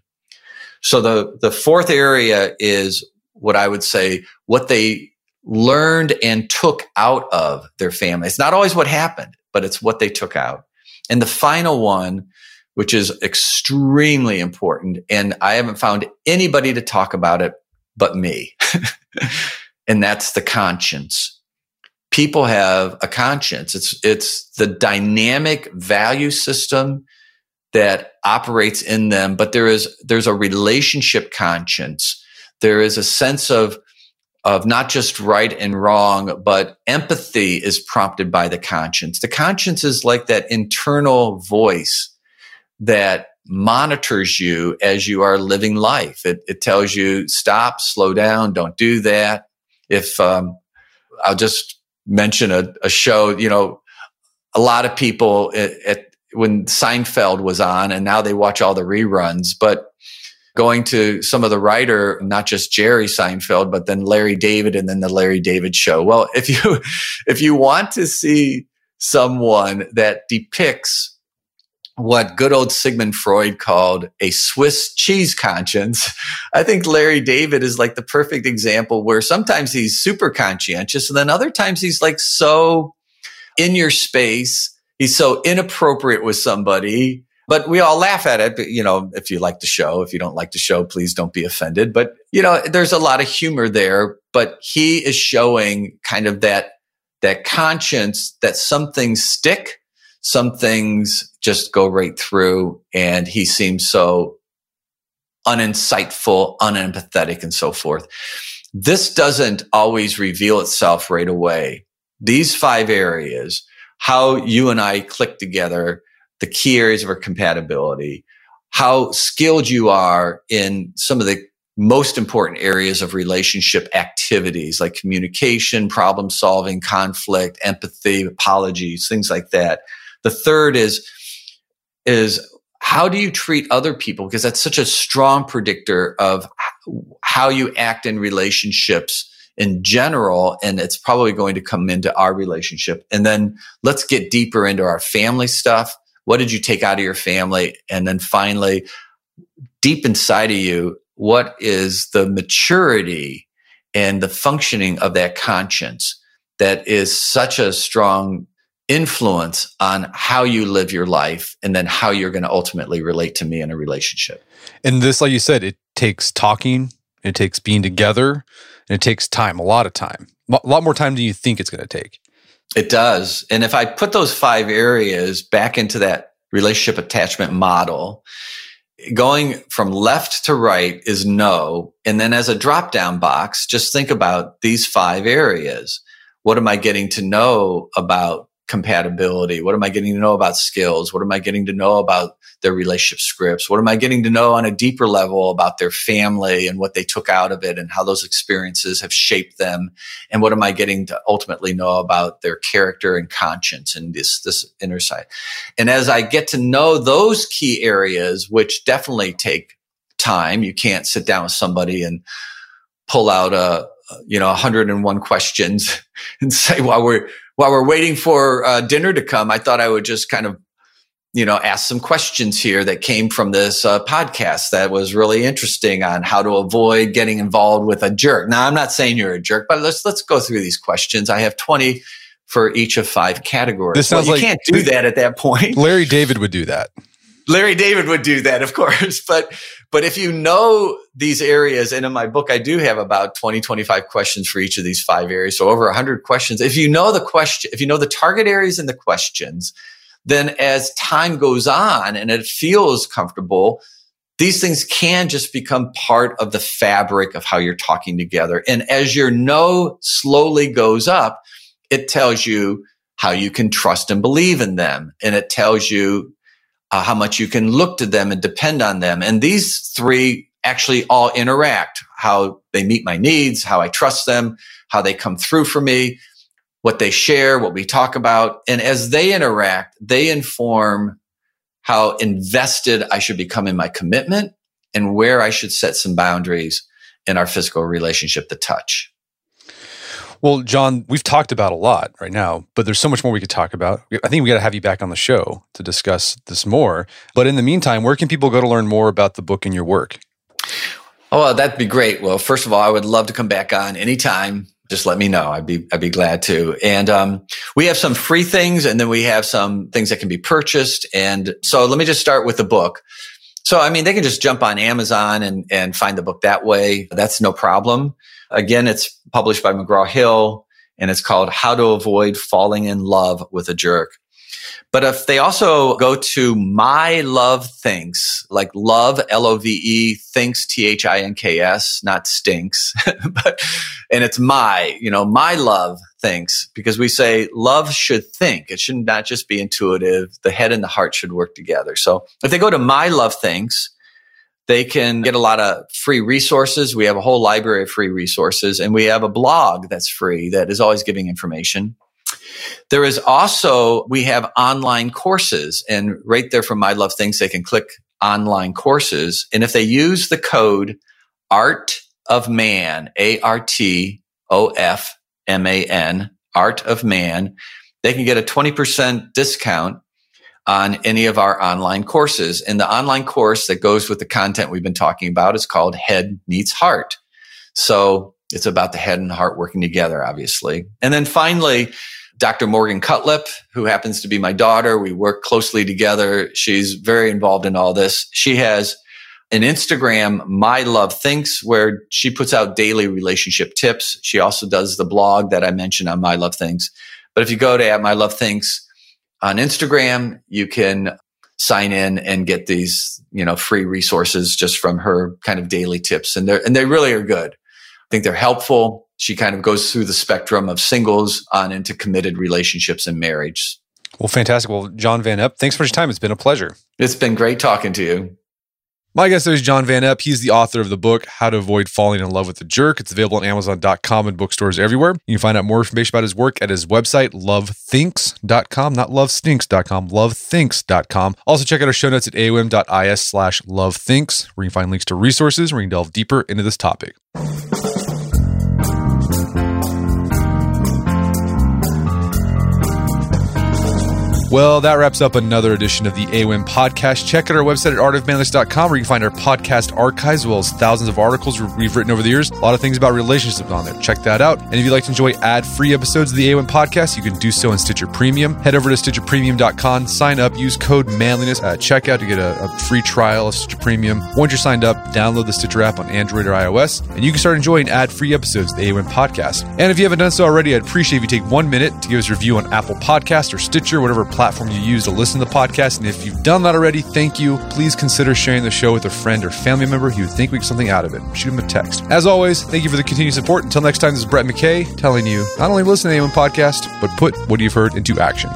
[0.83, 5.11] So the, the fourth area is what I would say, what they
[5.45, 8.27] learned and took out of their family.
[8.27, 10.65] It's not always what happened, but it's what they took out.
[11.11, 12.29] And the final one,
[12.75, 17.55] which is extremely important, and I haven't found anybody to talk about it
[17.97, 18.55] but me.
[19.87, 21.41] and that's the conscience.
[22.11, 23.75] People have a conscience.
[23.75, 27.05] It's, it's the dynamic value system
[27.73, 32.25] that operates in them, but there is, there's a relationship conscience.
[32.61, 33.79] There is a sense of,
[34.45, 39.21] of not just right and wrong, but empathy is prompted by the conscience.
[39.21, 42.15] The conscience is like that internal voice
[42.81, 46.27] that monitors you as you are living life.
[46.27, 49.47] It, it tells you stop, slow down, don't do that.
[49.89, 50.59] If um,
[51.23, 53.81] I'll just mention a, a, show, you know,
[54.55, 58.75] a lot of people at, at when Seinfeld was on and now they watch all
[58.75, 59.94] the reruns, but
[60.57, 64.89] going to some of the writer, not just Jerry Seinfeld, but then Larry David and
[64.89, 66.03] then the Larry David show.
[66.03, 66.81] Well, if you,
[67.27, 68.67] if you want to see
[68.99, 71.15] someone that depicts
[71.97, 76.13] what good old Sigmund Freud called a Swiss cheese conscience.
[76.53, 81.17] I think Larry David is like the perfect example where sometimes he's super conscientious and
[81.17, 82.95] then other times he's like so
[83.57, 88.57] in your space he's so inappropriate with somebody but we all laugh at it.
[88.57, 91.13] But, you know, if you like the show, if you don't like the show, please
[91.15, 91.93] don't be offended.
[91.93, 96.41] But, you know, there's a lot of humor there, but he is showing kind of
[96.41, 96.73] that,
[97.23, 99.79] that conscience that some things stick,
[100.21, 102.81] some things just go right through.
[102.95, 104.37] And he seems so
[105.47, 108.07] uninsightful, unempathetic and so forth.
[108.75, 111.87] this doesn't always reveal itself right away.
[112.21, 113.65] These five areas,
[113.99, 116.03] how you and I click together,
[116.45, 118.23] the key areas of our compatibility,
[118.69, 121.43] how skilled you are in some of the
[121.79, 129.51] most important areas of relationship activities like communication, problem solving, conflict, empathy, apologies, things like
[129.53, 129.81] that.
[130.23, 131.09] The third is,
[132.05, 132.47] is
[132.81, 134.27] how do you treat other people?
[134.27, 136.47] Because that's such a strong predictor of
[137.23, 140.59] how you act in relationships in general.
[140.63, 143.07] And it's probably going to come into our relationship.
[143.11, 145.97] And then let's get deeper into our family stuff.
[146.25, 147.77] What did you take out of your family?
[147.91, 148.87] And then finally,
[149.81, 153.47] deep inside of you, what is the maturity
[153.93, 156.21] and the functioning of that conscience
[156.59, 158.47] that is such a strong
[158.89, 163.35] influence on how you live your life and then how you're going to ultimately relate
[163.37, 164.45] to me in a relationship.
[164.83, 168.45] And this, like you said, it takes talking, it takes being together,
[168.89, 171.61] and it takes time, a lot of time, a lot more time than you think
[171.61, 172.21] it's going to take.
[172.75, 173.45] It does.
[173.51, 178.25] And if I put those five areas back into that relationship attachment model,
[179.13, 181.93] going from left to right is know.
[182.05, 186.01] And then as a drop down box, just think about these five areas.
[186.43, 189.61] What am I getting to know about compatibility?
[189.61, 191.13] What am I getting to know about skills?
[191.13, 193.69] What am I getting to know about their relationship scripts?
[193.69, 196.95] What am I getting to know on a deeper level about their family and what
[196.95, 199.91] they took out of it and how those experiences have shaped them?
[200.31, 204.41] And what am I getting to ultimately know about their character and conscience and this,
[204.41, 205.27] this inner side?
[205.77, 209.75] And as I get to know those key areas, which definitely take
[210.17, 212.23] time, you can't sit down with somebody and
[213.09, 213.89] pull out a,
[214.27, 216.03] you know 101 questions
[216.41, 219.89] and say while we're while we're waiting for uh, dinner to come, I thought I
[219.89, 220.59] would just kind of,
[221.33, 225.45] you know, ask some questions here that came from this uh, podcast that was really
[225.45, 228.49] interesting on how to avoid getting involved with a jerk.
[228.49, 231.31] Now, I'm not saying you're a jerk, but let's let's go through these questions.
[231.31, 232.03] I have 20
[232.47, 233.97] for each of five categories.
[233.97, 235.77] This sounds well, you like can't do that at that point.
[235.77, 236.91] Larry David would do that.
[237.47, 239.23] Larry David would do that, of course.
[239.29, 239.53] But,
[239.91, 243.61] but if you know these areas, and in my book, I do have about 20,
[243.61, 245.59] 25 questions for each of these five areas.
[245.59, 246.61] So over 100 questions.
[246.61, 249.73] If you know the question, if you know the target areas and the questions,
[250.25, 253.81] then as time goes on and it feels comfortable,
[254.39, 258.65] these things can just become part of the fabric of how you're talking together.
[258.67, 261.43] And as your know slowly goes up,
[261.91, 262.85] it tells you
[263.17, 265.13] how you can trust and believe in them.
[265.23, 266.34] And it tells you
[266.91, 269.23] uh, how much you can look to them and depend on them.
[269.23, 274.57] And these three actually all interact how they meet my needs, how I trust them,
[274.89, 276.19] how they come through for me,
[276.83, 278.61] what they share, what we talk about.
[278.69, 281.21] And as they interact, they inform
[281.83, 284.53] how invested I should become in my commitment
[284.95, 286.87] and where I should set some boundaries
[287.27, 289.14] in our physical relationship, the touch.
[290.45, 293.41] Well, John, we've talked about a lot right now, but there's so much more we
[293.41, 294.03] could talk about.
[294.23, 297.07] I think we got to have you back on the show to discuss this more.
[297.35, 299.75] But in the meantime, where can people go to learn more about the book and
[299.75, 300.19] your work?
[301.33, 302.21] Oh, well, that'd be great.
[302.21, 304.67] Well, first of all, I would love to come back on anytime.
[304.91, 305.51] Just let me know.
[305.51, 306.77] I'd be I'd be glad to.
[306.85, 310.29] And um, we have some free things, and then we have some things that can
[310.29, 311.07] be purchased.
[311.15, 313.01] And so, let me just start with the book.
[313.65, 316.67] So, I mean, they can just jump on Amazon and and find the book that
[316.67, 317.09] way.
[317.11, 318.15] That's no problem.
[318.55, 323.45] Again, it's published by McGraw Hill and it's called How to Avoid Falling in Love
[323.51, 324.13] with a Jerk.
[324.93, 330.15] But if they also go to My Love Thinks, like love, L O V E,
[330.15, 332.95] thinks, T H I N K S, not stinks,
[333.33, 333.61] but,
[334.13, 338.71] and it's my, you know, my love thinks, because we say love should think.
[338.71, 340.39] It should not just be intuitive.
[340.43, 341.97] The head and the heart should work together.
[341.97, 343.91] So if they go to My Love Thinks,
[344.67, 346.97] they can get a lot of free resources.
[346.97, 350.49] We have a whole library of free resources and we have a blog that's free
[350.51, 351.97] that is always giving information.
[352.91, 357.49] There is also, we have online courses and right there from My Love Thinks, they
[357.49, 357.85] can click
[358.23, 359.47] online courses.
[359.53, 360.97] And if they use the code
[361.51, 365.15] Art of Man, A R T O F
[365.47, 367.55] M A N, Art of Man,
[368.03, 369.99] they can get a 20% discount
[370.67, 372.61] on any of our online courses.
[372.63, 375.95] And the online course that goes with the content we've been talking about is called
[375.95, 377.17] Head Meets Heart.
[377.75, 380.87] So it's about the head and heart working together, obviously.
[381.03, 381.93] And then finally,
[382.39, 382.67] Dr.
[382.67, 386.51] Morgan Cutlip, who happens to be my daughter, we work closely together.
[386.55, 388.27] She's very involved in all this.
[388.33, 388.97] She has
[389.51, 394.19] an Instagram, My Love Thinks, where she puts out daily relationship tips.
[394.23, 396.91] She also does the blog that I mentioned on My Love Thinks.
[397.35, 398.84] But if you go to at My Love Thinks,
[399.45, 400.41] on Instagram.
[400.49, 401.19] You can
[401.59, 406.01] sign in and get these, you know, free resources just from her kind of daily
[406.01, 406.35] tips.
[406.35, 407.53] And they're, and they really are good.
[407.53, 409.07] I think they're helpful.
[409.19, 413.79] She kind of goes through the spectrum of singles on into committed relationships and marriage.
[414.19, 414.71] Well, fantastic.
[414.71, 416.09] Well, John Van Epp, thanks for your time.
[416.09, 416.77] It's been a pleasure.
[416.99, 418.37] It's been great talking to you.
[419.17, 420.23] My guest is John Van Epp.
[420.23, 422.99] He's the author of the book, How to Avoid Falling in Love with a Jerk.
[422.99, 425.15] It's available on Amazon.com and bookstores everywhere.
[425.29, 430.09] You can find out more information about his work at his website, lovethinks.com, not lovestinks.com,
[430.09, 431.37] lovethinks.com.
[431.47, 435.05] Also, check out our show notes at aom.is slash lovethinks, where you can find links
[435.05, 437.15] to resources where you can delve deeper into this topic.
[444.55, 447.27] Well, that wraps up another edition of the AoM podcast.
[447.27, 450.61] Check out our website at artofmanliness.com where you can find our podcast archives as well
[450.61, 452.53] as thousands of articles we've written over the years.
[452.53, 454.01] A lot of things about relationships on there.
[454.01, 454.63] Check that out.
[454.63, 457.51] And if you'd like to enjoy ad-free episodes of the AoM podcast, you can do
[457.51, 458.55] so in Stitcher Premium.
[458.61, 462.69] Head over to stitcherpremium.com, sign up, use code manliness at checkout to get a, a
[462.79, 464.23] free trial of Stitcher Premium.
[464.37, 467.41] Once you're signed up, download the Stitcher app on Android or iOS, and you can
[467.41, 469.65] start enjoying ad-free episodes of the AoM podcast.
[469.81, 472.09] And if you haven't done so already, I'd appreciate if you take one minute to
[472.09, 475.41] give us a review on Apple Podcast or Stitcher, whatever platform you use to listen
[475.41, 475.99] to the podcast.
[475.99, 477.59] And if you've done that already, thank you.
[477.71, 480.59] Please consider sharing the show with a friend or family member who would think we
[480.59, 481.23] get something out of it.
[481.35, 482.05] Shoot them a text.
[482.11, 483.65] As always, thank you for the continued support.
[483.65, 486.89] Until next time, this is Brett McKay telling you not only listen to AoM podcast,
[487.01, 488.51] but put what you've heard into action.